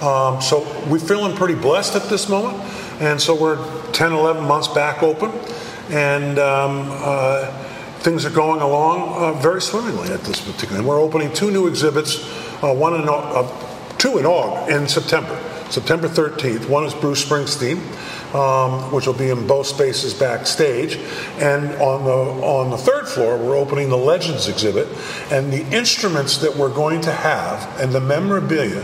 Um, 0.02 0.42
so 0.42 0.62
we're 0.88 1.00
feeling 1.00 1.36
pretty 1.36 1.56
blessed 1.56 1.96
at 1.96 2.10
this 2.10 2.30
moment. 2.30 2.58
And 3.02 3.20
so 3.20 3.36
we're 3.36 3.58
10, 3.92 4.14
11 4.14 4.44
months 4.46 4.68
back 4.68 5.04
open. 5.04 5.32
And 5.90 6.40
um, 6.40 6.88
uh, 6.92 7.48
things 8.00 8.26
are 8.26 8.30
going 8.30 8.62
along 8.62 9.14
uh, 9.16 9.40
very 9.40 9.62
swimmingly 9.62 10.10
at 10.10 10.22
this 10.22 10.40
particular. 10.40 10.80
And 10.80 10.88
we're 10.88 11.00
opening 11.00 11.34
two 11.34 11.52
new 11.52 11.68
exhibits, 11.68 12.24
uh, 12.64 12.74
one 12.74 12.94
in, 12.96 13.08
uh, 13.08 13.98
two 13.98 14.18
in 14.18 14.26
August, 14.26 14.72
in 14.72 14.88
September. 14.88 15.34
September 15.70 16.08
13th. 16.08 16.70
One 16.70 16.86
is 16.86 16.94
Bruce 16.94 17.26
Springsteen, 17.26 17.78
um, 18.36 18.92
which 18.92 19.08
will 19.08 19.14
be 19.14 19.30
in 19.30 19.48
both 19.48 19.68
spaces 19.68 20.14
backstage. 20.14 20.98
And 21.40 21.74
on 21.82 22.04
the, 22.04 22.46
on 22.46 22.70
the 22.70 22.78
third 22.78 23.08
floor, 23.08 23.38
we're 23.38 23.58
opening 23.58 23.90
the 23.90 23.98
Legends 23.98 24.48
exhibit. 24.48 24.88
And 25.32 25.52
the 25.52 25.66
instruments 25.76 26.38
that 26.38 26.56
we're 26.56 26.74
going 26.74 27.02
to 27.02 27.12
have 27.12 27.80
and 27.80 27.92
the 27.92 28.02
memorabilia 28.02 28.82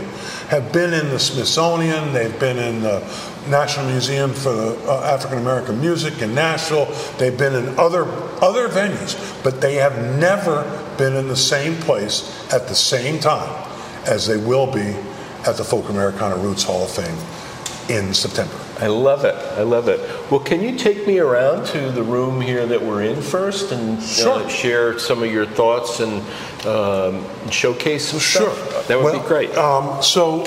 have 0.48 0.72
been 0.72 0.92
in 0.92 1.08
the 1.10 1.18
Smithsonian, 1.18 2.12
they've 2.12 2.38
been 2.38 2.58
in 2.58 2.82
the 2.82 3.00
National 3.48 3.86
Museum 3.86 4.32
for 4.32 4.50
uh, 4.50 5.02
African 5.02 5.38
American 5.38 5.80
Music 5.80 6.20
in 6.22 6.34
Nashville, 6.34 6.86
they've 7.18 7.36
been 7.36 7.54
in 7.54 7.78
other, 7.78 8.04
other 8.40 8.68
venues, 8.68 9.42
but 9.42 9.60
they 9.60 9.74
have 9.74 9.98
never 10.18 10.62
been 10.96 11.16
in 11.16 11.26
the 11.26 11.36
same 11.36 11.74
place 11.76 12.52
at 12.52 12.68
the 12.68 12.74
same 12.74 13.18
time 13.18 13.68
as 14.06 14.26
they 14.26 14.36
will 14.36 14.70
be 14.70 14.94
at 15.46 15.56
the 15.56 15.64
Folk 15.64 15.88
Americana 15.88 16.36
Roots 16.36 16.62
Hall 16.62 16.84
of 16.84 16.90
Fame 16.90 17.18
in 17.88 18.14
September. 18.14 18.54
I 18.78 18.86
love 18.88 19.24
it. 19.24 19.34
I 19.34 19.62
love 19.62 19.88
it. 19.88 20.00
Well, 20.30 20.40
can 20.40 20.60
you 20.60 20.76
take 20.76 21.06
me 21.06 21.18
around 21.18 21.66
to 21.66 21.90
the 21.90 22.02
room 22.02 22.40
here 22.40 22.66
that 22.66 22.82
we're 22.82 23.02
in 23.02 23.20
first 23.20 23.70
and 23.70 24.02
sure. 24.02 24.40
uh, 24.40 24.48
share 24.48 24.98
some 24.98 25.22
of 25.22 25.30
your 25.30 25.46
thoughts 25.46 26.00
and 26.00 26.20
um, 26.66 27.24
showcase 27.50 28.08
some 28.08 28.18
sure. 28.18 28.52
stuff? 28.52 28.88
That 28.88 28.98
would 28.98 29.04
well, 29.04 29.22
be 29.22 29.28
great. 29.28 29.54
Um, 29.56 30.02
so, 30.02 30.44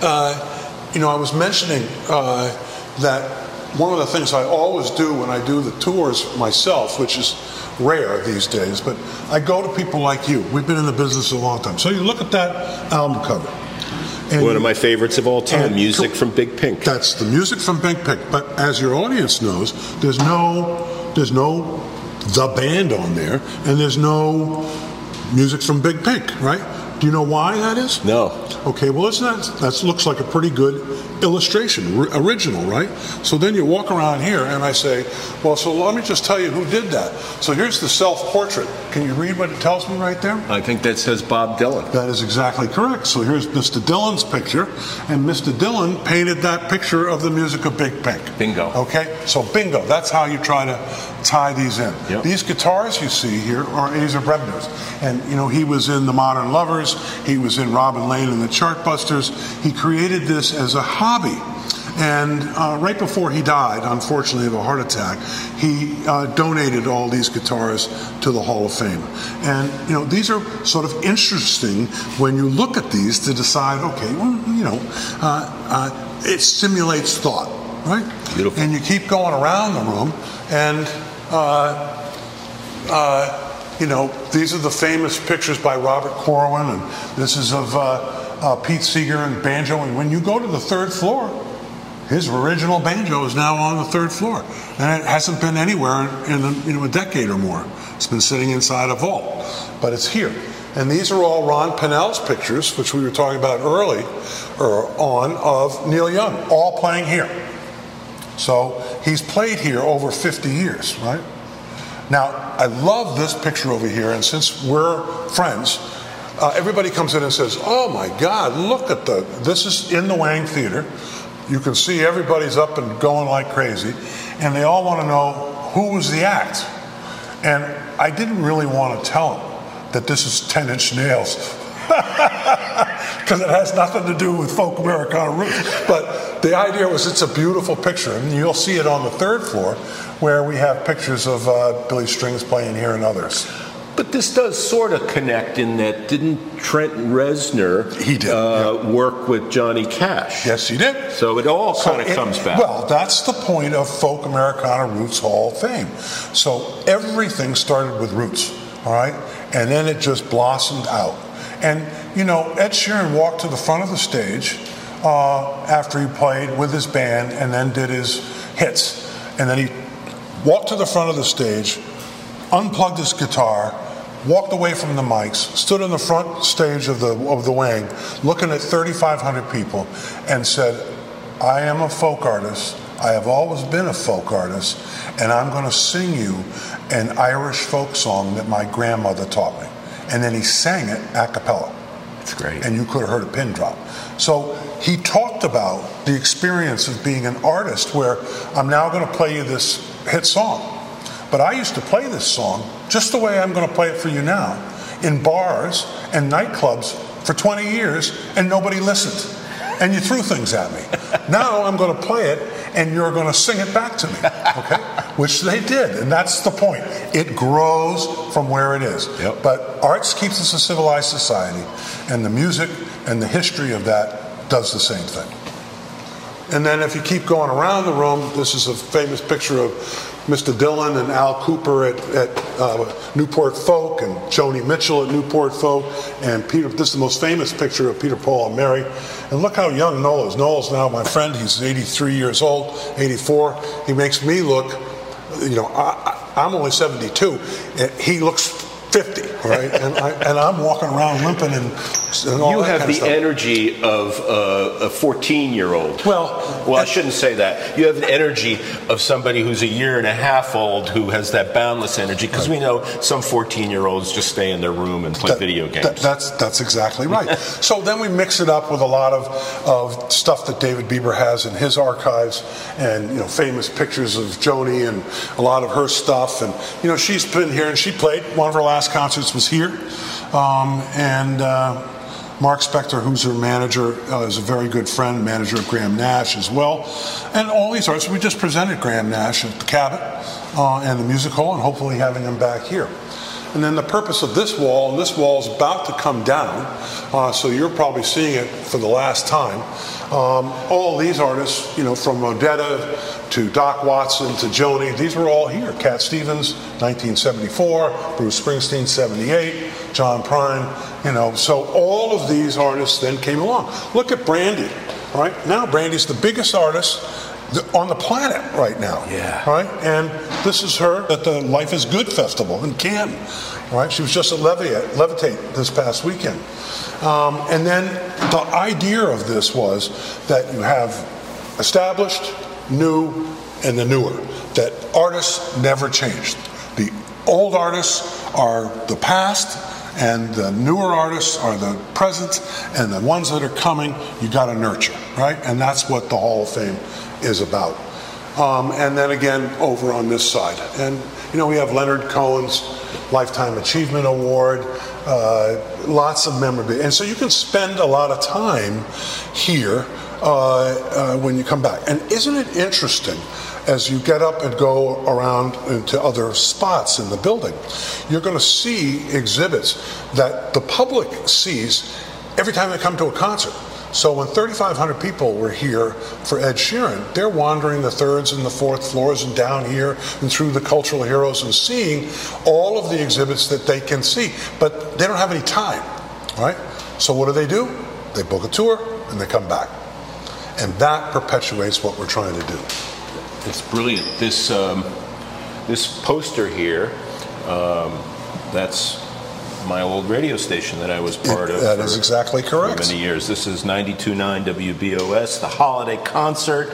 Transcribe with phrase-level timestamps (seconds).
[0.00, 2.52] uh, you know, I was mentioning uh,
[3.00, 3.28] that
[3.78, 7.34] one of the things I always do when I do the tours myself, which is
[7.80, 8.96] rare these days, but
[9.30, 10.42] I go to people like you.
[10.52, 11.78] We've been in the business a long time.
[11.78, 13.65] So you look at that album cover.
[14.30, 16.82] And One of my favorites of all time, music from Big Pink.
[16.82, 18.20] That's the music from Big Pink.
[18.32, 21.78] But as your audience knows, there's no there's no
[22.34, 24.68] the band on there, and there's no
[25.34, 26.60] music from Big Pink, right?
[26.98, 28.04] Do you know why that is?
[28.04, 28.30] No.
[28.66, 29.44] Okay, well, it's not.
[29.44, 32.88] that that looks like a pretty good illustration, original, right?
[33.24, 35.04] So then you walk around here, and I say,
[35.42, 37.12] well, so let me just tell you who did that.
[37.42, 38.68] So here's the self-portrait.
[38.92, 40.36] Can you read what it tells me right there?
[40.50, 41.90] I think that says Bob Dylan.
[41.92, 43.06] That is exactly correct.
[43.06, 43.78] So here's Mr.
[43.78, 44.64] Dylan's picture,
[45.08, 45.52] and Mr.
[45.52, 48.38] Dylan painted that picture of the music of Big Pink.
[48.38, 48.70] Bingo.
[48.74, 49.84] Okay, so bingo.
[49.86, 50.78] That's how you try to
[51.22, 51.92] tie these in.
[52.08, 52.22] Yep.
[52.22, 54.68] These guitars you see here are Asa Brebner's,
[55.02, 56.94] and you know he was in the Modern Lovers.
[57.26, 59.32] He was in Robin Lane and the Chartbusters.
[59.62, 61.38] He created this as a hobby.
[61.98, 65.18] And uh, right before he died, unfortunately, of a heart attack,
[65.56, 67.86] he uh, donated all these guitars
[68.20, 69.00] to the Hall of Fame.
[69.46, 71.86] And, you know, these are sort of interesting
[72.18, 74.78] when you look at these to decide, okay, well, you know,
[75.22, 77.48] uh, uh it stimulates thought,
[77.86, 78.04] right?
[78.34, 78.60] Beautiful.
[78.60, 80.12] And you keep going around the room,
[80.50, 80.86] and,
[81.30, 82.02] uh,
[82.90, 86.82] uh, you know, these are the famous pictures by Robert Corwin, and
[87.16, 87.74] this is of
[88.40, 89.78] Uh, Pete Seeger and banjo.
[89.78, 91.28] And when you go to the third floor,
[92.08, 94.44] his original banjo is now on the third floor,
[94.78, 97.66] and it hasn't been anywhere in a, you know, a decade or more.
[97.96, 99.44] It's been sitting inside a vault,
[99.80, 100.32] but it's here.
[100.76, 104.04] And these are all Ron Pennell's pictures, which we were talking about early
[104.60, 107.28] or on of Neil Young, all playing here.
[108.36, 111.22] So he's played here over 50 years, right?
[112.08, 115.78] Now, I love this picture over here, and since we're friends,
[116.38, 119.22] uh, everybody comes in and says, "Oh my God, look at the!
[119.42, 120.84] This is in the Wang Theater.
[121.48, 123.94] You can see everybody's up and going like crazy,
[124.40, 125.32] and they all want to know
[125.72, 126.66] who was the act."
[127.44, 127.64] And
[127.98, 131.36] I didn't really want to tell them that this is Ten Inch Nails,
[131.86, 135.84] because it has nothing to do with folk Americana roots.
[135.86, 139.42] But the idea was it's a beautiful picture, and you'll see it on the third
[139.42, 139.74] floor,
[140.20, 143.50] where we have pictures of uh, Billy Strings playing here and others.
[143.96, 148.90] But this does sort of connect in that didn't Trent Reznor he did uh, yeah.
[148.90, 150.44] work with Johnny Cash?
[150.44, 151.12] Yes, he did.
[151.12, 152.58] So it all kind of comes back.
[152.58, 155.86] Well, that's the point of Folk Americana Roots Hall of Fame.
[156.34, 158.52] So everything started with roots,
[158.84, 159.14] all right,
[159.54, 161.16] and then it just blossomed out.
[161.62, 164.58] And you know, Ed Sheeran walked to the front of the stage
[165.04, 168.18] uh, after he played with his band and then did his
[168.56, 169.72] hits, and then he
[170.44, 171.78] walked to the front of the stage,
[172.52, 173.74] unplugged his guitar,
[174.26, 177.88] walked away from the mics, stood on the front stage of the of the Wang,
[178.22, 179.86] looking at 3,500 people,
[180.28, 180.80] and said,
[181.40, 182.76] "I am a folk artist.
[183.00, 184.78] I have always been a folk artist,
[185.20, 186.44] and I'm going to sing you
[186.90, 189.68] an Irish folk song that my grandmother taught me."
[190.10, 191.70] And then he sang it a cappella.
[192.18, 192.64] That's great.
[192.64, 193.76] And you could have heard a pin drop.
[194.18, 198.18] So he talked about the experience of being an artist where
[198.54, 200.62] I'm now going to play you this hit song.
[201.30, 202.64] But I used to play this song
[202.96, 204.56] just the way I'm going to play it for you now
[205.02, 209.38] in bars and nightclubs for 20 years and nobody listened.
[209.82, 210.80] And you threw things at me.
[211.30, 212.38] now I'm going to play it
[212.74, 214.14] and you're going to sing it back to me.
[214.16, 214.82] Okay?
[215.16, 215.96] Which they did.
[215.96, 216.84] And that's the point.
[217.14, 219.08] It grows from where it is.
[219.20, 219.42] Yep.
[219.42, 221.64] But arts keeps us a civilized society,
[222.10, 222.70] and the music
[223.06, 225.30] and the history of that does the same thing.
[226.54, 229.72] And then if you keep going around the room, this is a famous picture of
[230.26, 230.52] Mr.
[230.52, 235.84] Dylan and Al Kooper at, at uh, Newport Folk and Joni Mitchell at Newport Folk.
[236.22, 238.84] And Peter, this is the most famous picture of Peter, Paul, and Mary.
[239.30, 240.36] And look how young Noel is.
[240.36, 241.34] Noel's now my friend.
[241.36, 243.62] He's 83 years old, 84.
[243.86, 244.72] He makes me look,
[245.40, 247.38] you know, I, I'm only 72.
[247.78, 248.48] And he looks
[248.90, 249.72] 50, right?
[249.72, 251.72] and, I, and I'm walking around limping and,
[252.24, 256.04] You have the energy of uh, a 14 year old.
[256.04, 257.76] Well, well, I shouldn't say that.
[257.78, 261.32] You have the energy of somebody who's a year and a half old who has
[261.32, 265.04] that boundless energy because we know some 14 year olds just stay in their room
[265.04, 265.84] and play That- video games.
[265.84, 267.36] that- that's that's exactly right.
[267.38, 269.26] so then we mix it up with a lot of,
[269.66, 272.42] of stuff that David Bieber has in his archives,
[272.78, 275.02] and you know famous pictures of Joni and
[275.38, 276.40] a lot of her stuff.
[276.42, 278.22] And you know she's been here and she played.
[278.36, 279.68] One of her last concerts was here,
[280.32, 281.40] um, and.
[281.42, 281.92] Uh,
[282.38, 286.36] Mark Spector, who's her manager, uh, is a very good friend, manager of Graham Nash
[286.36, 286.84] as well.
[287.32, 290.00] And all these artists, we just presented Graham Nash at the Cabot
[290.54, 292.90] uh, and the Music Hall, and hopefully having him back here.
[293.54, 296.66] And then the purpose of this wall, and this wall is about to come down,
[297.14, 299.62] uh, so you're probably seeing it for the last time.
[300.12, 305.28] Um, all these artists, you know, from Odetta to Doc Watson to Joni, these were
[305.28, 305.72] all here.
[305.74, 313.00] Cat Stevens, 1974, Bruce Springsteen, 78, John Prine, you know, so all of these artists
[313.00, 313.66] then came along.
[313.94, 314.70] Look at Brandi,
[315.14, 315.34] right?
[315.46, 317.26] Now Brandi's the biggest artist
[317.74, 319.04] on the planet right now.
[319.08, 319.48] Yeah.
[319.48, 319.66] Right?
[319.84, 320.10] And
[320.44, 323.18] this is her at the Life is Good Festival in Canton.
[323.72, 323.90] Right?
[323.90, 326.40] She was just at Levitate, Levitate this past weekend.
[327.02, 327.84] Um, and then
[328.30, 330.90] the idea of this was that you have
[331.58, 332.32] established,
[332.70, 333.26] new,
[333.64, 334.12] and the newer.
[334.54, 336.36] That artists never changed.
[336.76, 336.92] The
[337.26, 339.58] old artists are the past,
[339.98, 342.40] and the newer artists are the present,
[342.78, 345.38] and the ones that are coming, you got to nurture, right?
[345.44, 346.76] And that's what the Hall of Fame
[347.22, 347.76] is about.
[348.38, 350.60] Um, and then again, over on this side.
[350.78, 351.00] And,
[351.32, 352.62] you know, we have Leonard Cohen's
[353.10, 354.60] Lifetime Achievement Award,
[355.06, 356.82] uh, lots of memorabilia.
[356.82, 358.84] And so you can spend a lot of time
[359.34, 359.86] here
[360.22, 361.80] uh, uh, when you come back.
[361.88, 363.18] And isn't it interesting?
[363.66, 367.52] As you get up and go around into other spots in the building,
[368.08, 369.74] you're going to see exhibits
[370.14, 371.98] that the public sees
[372.38, 373.52] every time they come to a concert.
[373.92, 378.50] So when 3,500 people were here for Ed Sheeran, they're wandering the thirds and the
[378.50, 382.08] fourth floors and down here and through the cultural heroes and seeing
[382.44, 384.32] all of the exhibits that they can see.
[384.60, 385.82] But they don't have any time,
[386.36, 386.56] right?
[386.98, 387.68] So what do they do?
[388.14, 388.78] They book a tour
[389.10, 389.68] and they come back.
[390.58, 392.58] And that perpetuates what we're trying to do.
[393.48, 394.06] It's brilliant.
[394.18, 394.82] This um,
[395.66, 396.92] this poster here,
[397.46, 397.92] um,
[398.52, 399.04] that's
[399.68, 401.60] my old radio station that I was part of.
[401.60, 402.84] that for- is exactly correct.
[402.84, 403.26] For many years.
[403.26, 406.70] This is 92.9 WBOS, the holiday concert,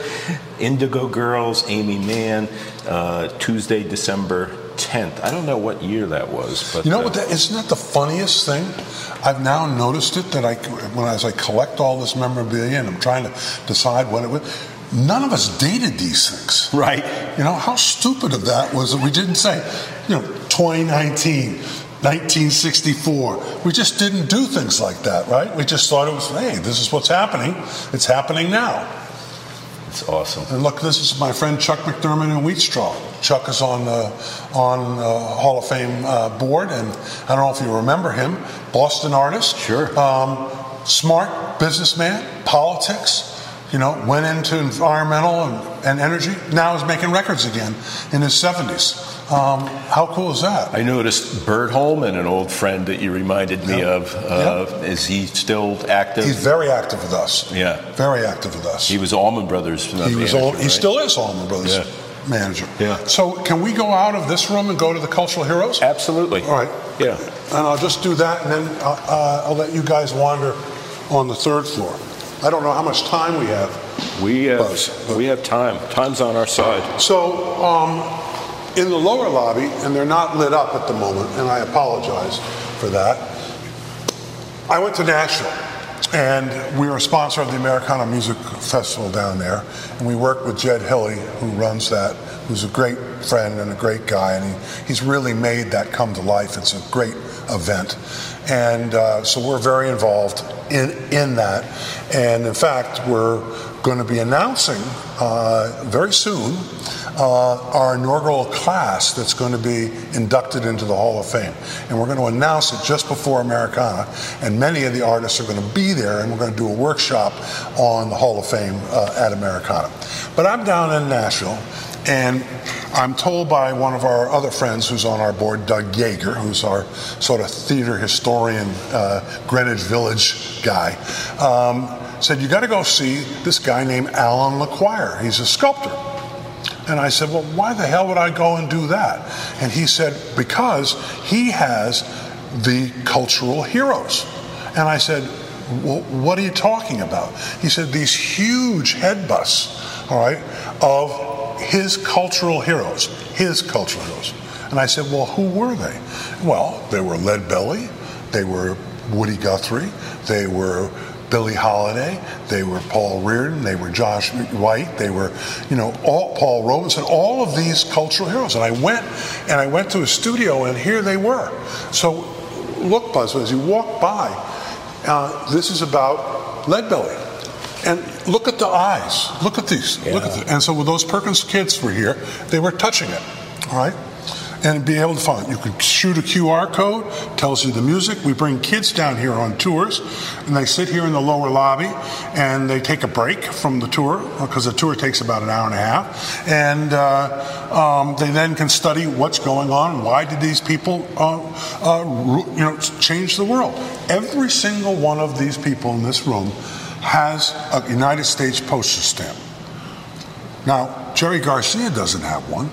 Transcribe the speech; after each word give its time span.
Indigo 0.59 1.07
Girls, 1.07 1.67
Aimee 1.69 1.97
Mann, 1.97 2.47
uh, 2.87 3.27
Tuesday, 3.39 3.83
December 3.83 4.55
10th. 4.77 5.23
I 5.23 5.31
don't 5.31 5.45
know 5.45 5.57
what 5.57 5.81
year 5.83 6.05
that 6.07 6.29
was, 6.29 6.73
but 6.73 6.85
You 6.85 6.91
know 6.91 7.01
uh, 7.01 7.03
what? 7.05 7.13
That, 7.15 7.31
isn't 7.31 7.55
that 7.55 7.69
the 7.69 7.75
funniest 7.75 8.45
thing? 8.45 8.65
I've 9.23 9.41
now 9.41 9.65
noticed 9.65 10.17
it 10.17 10.31
that 10.31 10.45
I, 10.45 10.55
when 10.55 11.07
as 11.07 11.25
I 11.25 11.31
collect 11.31 11.79
all 11.79 11.99
this 11.99 12.15
memorabilia 12.15 12.79
and 12.79 12.87
I'm 12.87 12.99
trying 12.99 13.23
to 13.23 13.31
decide 13.67 14.11
what 14.11 14.23
it 14.23 14.29
was, 14.29 14.41
none 14.93 15.23
of 15.23 15.31
us 15.31 15.57
dated 15.57 15.97
these 15.99 16.29
things. 16.29 16.69
Right. 16.73 17.03
You 17.37 17.43
know 17.43 17.53
how 17.53 17.75
stupid 17.75 18.33
of 18.33 18.45
that 18.45 18.73
was 18.73 18.91
that 18.91 19.03
we 19.03 19.11
didn't 19.11 19.35
say, 19.35 19.57
you 20.07 20.15
know, 20.15 20.27
2019. 20.49 21.61
1964. 22.03 23.61
We 23.63 23.71
just 23.71 23.97
didn't 23.97 24.29
do 24.29 24.43
things 24.43 24.81
like 24.81 25.03
that, 25.03 25.29
right? 25.29 25.55
We 25.55 25.63
just 25.63 25.89
thought 25.89 26.09
it 26.09 26.13
was, 26.13 26.29
hey, 26.31 26.57
this 26.57 26.81
is 26.81 26.91
what's 26.91 27.07
happening. 27.07 27.55
It's 27.93 28.05
happening 28.05 28.51
now. 28.51 29.02
It's 29.93 30.09
awesome. 30.09 30.43
And 30.49 30.63
look, 30.63 30.81
this 30.81 30.99
is 30.99 31.19
my 31.19 31.31
friend 31.31 31.61
Chuck 31.61 31.77
McDermott 31.81 32.35
in 32.35 32.43
Wheatstraw. 32.43 33.21
Chuck 33.21 33.47
is 33.47 33.61
on 33.61 33.85
the 33.85 34.11
on 34.51 34.97
the 34.97 35.19
Hall 35.19 35.59
of 35.59 35.67
Fame 35.67 36.03
uh, 36.03 36.35
board, 36.39 36.69
and 36.71 36.87
I 37.29 37.35
don't 37.35 37.45
know 37.45 37.51
if 37.51 37.61
you 37.61 37.71
remember 37.71 38.11
him. 38.11 38.39
Boston 38.71 39.13
artist, 39.13 39.55
Sure. 39.55 39.87
Um, 39.95 40.49
smart 40.83 41.59
businessman, 41.59 42.43
politics. 42.43 43.29
You 43.71 43.77
know, 43.77 44.03
went 44.07 44.25
into 44.25 44.57
environmental 44.57 45.43
and, 45.43 45.85
and 45.85 45.99
energy. 45.99 46.33
Now 46.51 46.75
is 46.75 46.83
making 46.85 47.11
records 47.11 47.45
again 47.45 47.75
in 48.11 48.23
his 48.23 48.33
seventies. 48.33 48.93
Um, 49.33 49.67
how 49.89 50.07
cool 50.07 50.31
is 50.31 50.41
that? 50.41 50.73
I 50.73 50.83
noticed 50.83 51.45
Bert 51.45 51.71
Holman, 51.71 52.15
an 52.17 52.25
old 52.27 52.51
friend 52.51 52.85
that 52.87 53.01
you 53.01 53.11
reminded 53.11 53.65
me 53.67 53.79
Yeah. 53.79 53.95
of. 53.95 54.15
Uh, 54.15 54.65
Is 54.83 55.05
he 55.05 55.25
still 55.25 55.77
active? 55.89 56.25
He's 56.25 56.37
very 56.43 56.69
active 56.69 57.01
with 57.01 57.13
us. 57.13 57.51
yeah. 57.51 57.81
Very 57.95 58.25
active 58.25 58.55
with 58.55 58.65
us. 58.65 58.87
He 58.87 58.97
was 58.97 59.11
Allman 59.13 59.47
Brothers. 59.47 59.85
He 59.85 59.95
was 60.15 60.33
manager, 60.33 60.57
he 60.57 60.69
still 60.69 60.99
is 60.99 61.17
Allman 61.17 61.47
Brothers. 61.47 61.77
Yeah. 61.77 61.85
manager. 62.29 62.67
Yeah. 62.79 62.97
So 63.05 63.31
can 63.33 63.61
we 63.61 63.73
go 63.73 63.91
out 63.91 64.15
of 64.15 64.27
this 64.29 64.49
room 64.49 64.69
and 64.69 64.79
go 64.79 64.93
to 64.93 64.99
the 64.99 65.07
cultural 65.07 65.45
heroes? 65.45 65.81
Absolutely. 65.81 66.41
All 66.43 66.53
right. 66.55 66.69
Yeah. 66.99 67.17
And 67.51 67.67
I'll 67.67 67.77
just 67.77 68.01
do 68.03 68.13
that, 68.15 68.43
and 68.43 68.51
then 68.51 68.67
uh, 68.81 68.95
uh, 69.09 69.43
I'll 69.45 69.55
let 69.55 69.73
you 69.73 69.83
guys 69.83 70.13
wander 70.13 70.53
on 71.09 71.27
the 71.27 71.35
third 71.35 71.65
floor. 71.67 71.93
I 72.41 72.49
don't 72.49 72.63
know 72.63 72.71
how 72.71 72.81
much 72.83 73.03
time 73.03 73.39
we 73.39 73.47
have. 73.47 73.69
We 74.21 74.45
have, 74.45 74.59
Buzz, 74.59 74.89
we 75.17 75.25
have 75.25 75.43
time. 75.43 75.77
Time's 75.89 76.21
on 76.21 76.35
our 76.37 76.47
side. 76.47 77.01
So, 77.01 77.61
um, 77.63 77.99
in 78.75 78.89
the 78.89 78.97
lower 78.97 79.29
lobby, 79.29 79.65
and 79.83 79.95
they're 79.95 80.05
not 80.05 80.37
lit 80.37 80.53
up 80.53 80.73
at 80.73 80.87
the 80.87 80.93
moment, 80.93 81.29
and 81.31 81.49
I 81.49 81.59
apologize 81.59 82.39
for 82.79 82.87
that. 82.87 83.17
I 84.69 84.79
went 84.79 84.95
to 84.95 85.03
Nashville, 85.03 85.51
and 86.13 86.79
we 86.79 86.87
are 86.87 86.97
a 86.97 87.01
sponsor 87.01 87.41
of 87.41 87.51
the 87.51 87.57
Americana 87.57 88.05
Music 88.05 88.37
Festival 88.37 89.11
down 89.11 89.37
there, 89.37 89.63
and 89.99 90.07
we 90.07 90.15
work 90.15 90.45
with 90.45 90.57
Jed 90.57 90.81
Hilly, 90.81 91.17
who 91.39 91.47
runs 91.49 91.89
that, 91.91 92.15
who's 92.47 92.63
a 92.63 92.69
great 92.69 92.97
friend 93.23 93.59
and 93.59 93.71
a 93.71 93.75
great 93.75 94.07
guy, 94.07 94.33
and 94.33 94.45
he, 94.45 94.85
he's 94.87 95.03
really 95.03 95.33
made 95.33 95.67
that 95.67 95.91
come 95.91 96.13
to 96.15 96.21
life. 96.21 96.57
It's 96.57 96.73
a 96.73 96.91
great 96.91 97.15
event, 97.49 97.97
and 98.49 98.95
uh, 98.95 99.23
so 99.23 99.47
we're 99.47 99.59
very 99.59 99.89
involved 99.89 100.43
in 100.71 100.91
in 101.11 101.35
that, 101.35 101.63
and 102.13 102.47
in 102.47 102.53
fact, 102.53 103.07
we're 103.07 103.39
going 103.83 103.97
to 103.97 104.03
be 104.05 104.19
announcing 104.19 104.81
uh, 105.19 105.83
very 105.87 106.13
soon 106.13 106.55
uh, 107.17 107.71
our 107.71 107.95
inaugural 107.95 108.45
class 108.45 109.13
that's 109.13 109.33
going 109.33 109.51
to 109.51 109.57
be 109.57 109.91
inducted 110.17 110.65
into 110.65 110.85
the 110.85 110.95
Hall 110.95 111.19
of 111.19 111.25
Fame. 111.25 111.53
And 111.89 111.99
we're 111.99 112.05
going 112.05 112.17
to 112.17 112.25
announce 112.25 112.73
it 112.73 112.85
just 112.85 113.07
before 113.07 113.41
Americana. 113.41 114.07
And 114.41 114.59
many 114.59 114.83
of 114.83 114.93
the 114.93 115.05
artists 115.05 115.39
are 115.39 115.43
going 115.43 115.61
to 115.61 115.75
be 115.75 115.93
there, 115.93 116.21
and 116.21 116.31
we're 116.31 116.39
going 116.39 116.51
to 116.51 116.57
do 116.57 116.67
a 116.67 116.73
workshop 116.73 117.33
on 117.77 118.09
the 118.09 118.15
Hall 118.15 118.39
of 118.39 118.45
Fame 118.47 118.79
uh, 118.89 119.15
at 119.17 119.33
Americana. 119.33 119.91
But 120.35 120.45
I'm 120.45 120.63
down 120.63 121.01
in 121.01 121.09
Nashville. 121.09 121.59
And 122.05 122.43
I'm 122.93 123.15
told 123.15 123.47
by 123.47 123.71
one 123.71 123.93
of 123.93 124.03
our 124.03 124.29
other 124.29 124.51
friends 124.51 124.89
who's 124.89 125.05
on 125.05 125.21
our 125.21 125.31
board, 125.31 125.65
Doug 125.65 125.93
Yeager, 125.93 126.35
who's 126.35 126.65
our 126.65 126.85
sort 127.21 127.39
of 127.39 127.49
theater 127.49 127.97
historian, 127.97 128.67
uh, 128.91 129.43
Greenwich 129.47 129.79
Village 129.83 130.61
guy, 130.63 130.95
um, 131.39 131.87
said, 132.21 132.41
You 132.41 132.49
got 132.49 132.59
to 132.59 132.67
go 132.67 132.83
see 132.83 133.21
this 133.43 133.57
guy 133.57 133.85
named 133.85 134.09
Alan 134.09 134.59
LeQuire. 134.59 135.21
He's 135.21 135.39
a 135.39 135.45
sculptor. 135.45 136.12
And 136.87 136.99
I 136.99 137.09
said, 137.09 137.29
Well, 137.29 137.43
why 137.55 137.73
the 137.73 137.85
hell 137.85 138.07
would 138.07 138.17
I 138.17 138.29
go 138.29 138.57
and 138.57 138.69
do 138.69 138.87
that? 138.87 139.29
And 139.61 139.71
he 139.71 139.87
said, 139.87 140.19
Because 140.35 140.93
he 141.23 141.51
has 141.51 142.01
the 142.63 142.91
cultural 143.05 143.63
heroes. 143.63 144.25
And 144.77 144.87
I 144.87 144.97
said, 144.97 145.23
well, 145.83 146.01
What 146.01 146.37
are 146.37 146.41
you 146.41 146.51
talking 146.51 147.01
about? 147.01 147.37
He 147.61 147.69
said, 147.69 147.91
These 147.91 148.13
huge 148.13 148.93
head 148.93 149.27
busts, 149.27 150.11
all 150.11 150.19
right, 150.19 150.41
of 150.81 151.59
his 151.61 151.97
cultural 151.97 152.59
heroes, 152.59 153.05
his 153.31 153.61
cultural 153.61 154.03
heroes. 154.05 154.33
And 154.69 154.79
I 154.79 154.85
said, 154.85 155.05
Well, 155.05 155.25
who 155.25 155.49
were 155.49 155.75
they? 155.75 156.01
Well, 156.43 156.85
they 156.91 156.99
were 156.99 157.15
Lead 157.15 157.47
Belly, 157.47 157.87
they 158.31 158.43
were 158.43 158.75
Woody 159.11 159.37
Guthrie, 159.37 159.91
they 160.27 160.47
were 160.47 160.89
Billie 161.33 161.55
Holiday, 161.55 162.23
they 162.47 162.61
were 162.61 162.79
Paul 162.89 163.23
Reardon, 163.23 163.63
they 163.63 163.73
were 163.73 163.89
Josh 163.89 164.31
White, 164.51 164.99
they 164.99 165.09
were, 165.09 165.31
you 165.67 165.75
know, 165.75 165.91
all 166.03 166.37
Paul 166.37 166.63
Robeson, 166.63 167.03
all 167.09 167.41
of 167.41 167.55
these 167.55 167.83
cultural 167.85 168.29
heroes. 168.29 168.53
And 168.53 168.63
I 168.63 168.69
went 168.69 169.03
and 169.49 169.53
I 169.53 169.65
went 169.65 169.89
to 169.93 170.03
a 170.03 170.07
studio 170.07 170.65
and 170.65 170.77
here 170.77 171.01
they 171.01 171.17
were. 171.17 171.51
So 171.91 172.21
look, 172.77 173.11
Buzz, 173.13 173.35
as 173.35 173.49
you 173.49 173.57
walk 173.57 173.99
by, 173.99 174.29
uh, 175.07 175.51
this 175.51 175.71
is 175.71 175.81
about 175.81 176.69
Lead 176.69 176.87
Belly. 176.87 177.17
And 177.83 177.99
look 178.27 178.47
at 178.47 178.59
the 178.59 178.67
eyes. 178.67 179.27
Look 179.43 179.57
at 179.57 179.67
these. 179.67 180.05
Yeah. 180.05 180.13
Look 180.13 180.25
at 180.25 180.33
this. 180.33 180.51
And 180.51 180.61
so 180.61 180.71
when 180.71 180.85
those 180.85 181.03
Perkins 181.03 181.43
kids 181.43 181.81
were 181.81 181.91
here, 181.91 182.13
they 182.49 182.59
were 182.59 182.71
touching 182.71 183.09
it. 183.09 183.21
All 183.71 183.77
right? 183.77 184.12
And 184.63 184.85
be 184.85 184.95
able 184.95 185.13
to 185.13 185.19
find. 185.19 185.47
You 185.49 185.57
can 185.57 185.77
shoot 185.79 186.17
a 186.17 186.21
QR 186.21 186.71
code, 186.71 187.11
tells 187.37 187.65
you 187.65 187.71
the 187.71 187.81
music. 187.81 188.23
We 188.23 188.33
bring 188.33 188.59
kids 188.61 188.91
down 188.93 189.17
here 189.17 189.33
on 189.33 189.57
tours, 189.57 189.99
and 190.45 190.55
they 190.55 190.65
sit 190.65 190.89
here 190.89 191.05
in 191.05 191.11
the 191.11 191.21
lower 191.21 191.49
lobby, 191.49 191.91
and 192.33 192.69
they 192.69 192.79
take 192.79 193.03
a 193.03 193.07
break 193.07 193.43
from 193.43 193.79
the 193.79 193.87
tour 193.87 194.19
because 194.39 194.65
the 194.65 194.71
tour 194.71 194.95
takes 194.95 195.21
about 195.21 195.43
an 195.43 195.49
hour 195.49 195.65
and 195.65 195.73
a 195.73 195.77
half, 195.77 196.47
and 196.47 196.93
uh, 196.93 198.01
um, 198.01 198.15
they 198.17 198.31
then 198.31 198.55
can 198.55 198.69
study 198.69 199.05
what's 199.05 199.39
going 199.39 199.69
on. 199.69 200.03
Why 200.03 200.25
did 200.25 200.39
these 200.39 200.61
people, 200.61 201.07
uh, 201.17 201.41
uh, 201.81 202.45
you 202.53 202.59
know, 202.59 202.77
change 202.77 203.37
the 203.37 203.45
world? 203.45 203.73
Every 204.09 204.49
single 204.49 204.95
one 204.95 205.19
of 205.19 205.37
these 205.37 205.57
people 205.57 205.91
in 205.91 206.03
this 206.03 206.25
room 206.25 206.47
has 207.01 207.53
a 207.73 207.83
United 207.89 208.23
States 208.23 208.61
postage 208.61 209.03
stamp. 209.03 209.37
Now, 210.65 211.11
Jerry 211.13 211.39
Garcia 211.39 211.89
doesn't 211.89 212.21
have 212.21 212.49
one. 212.49 212.71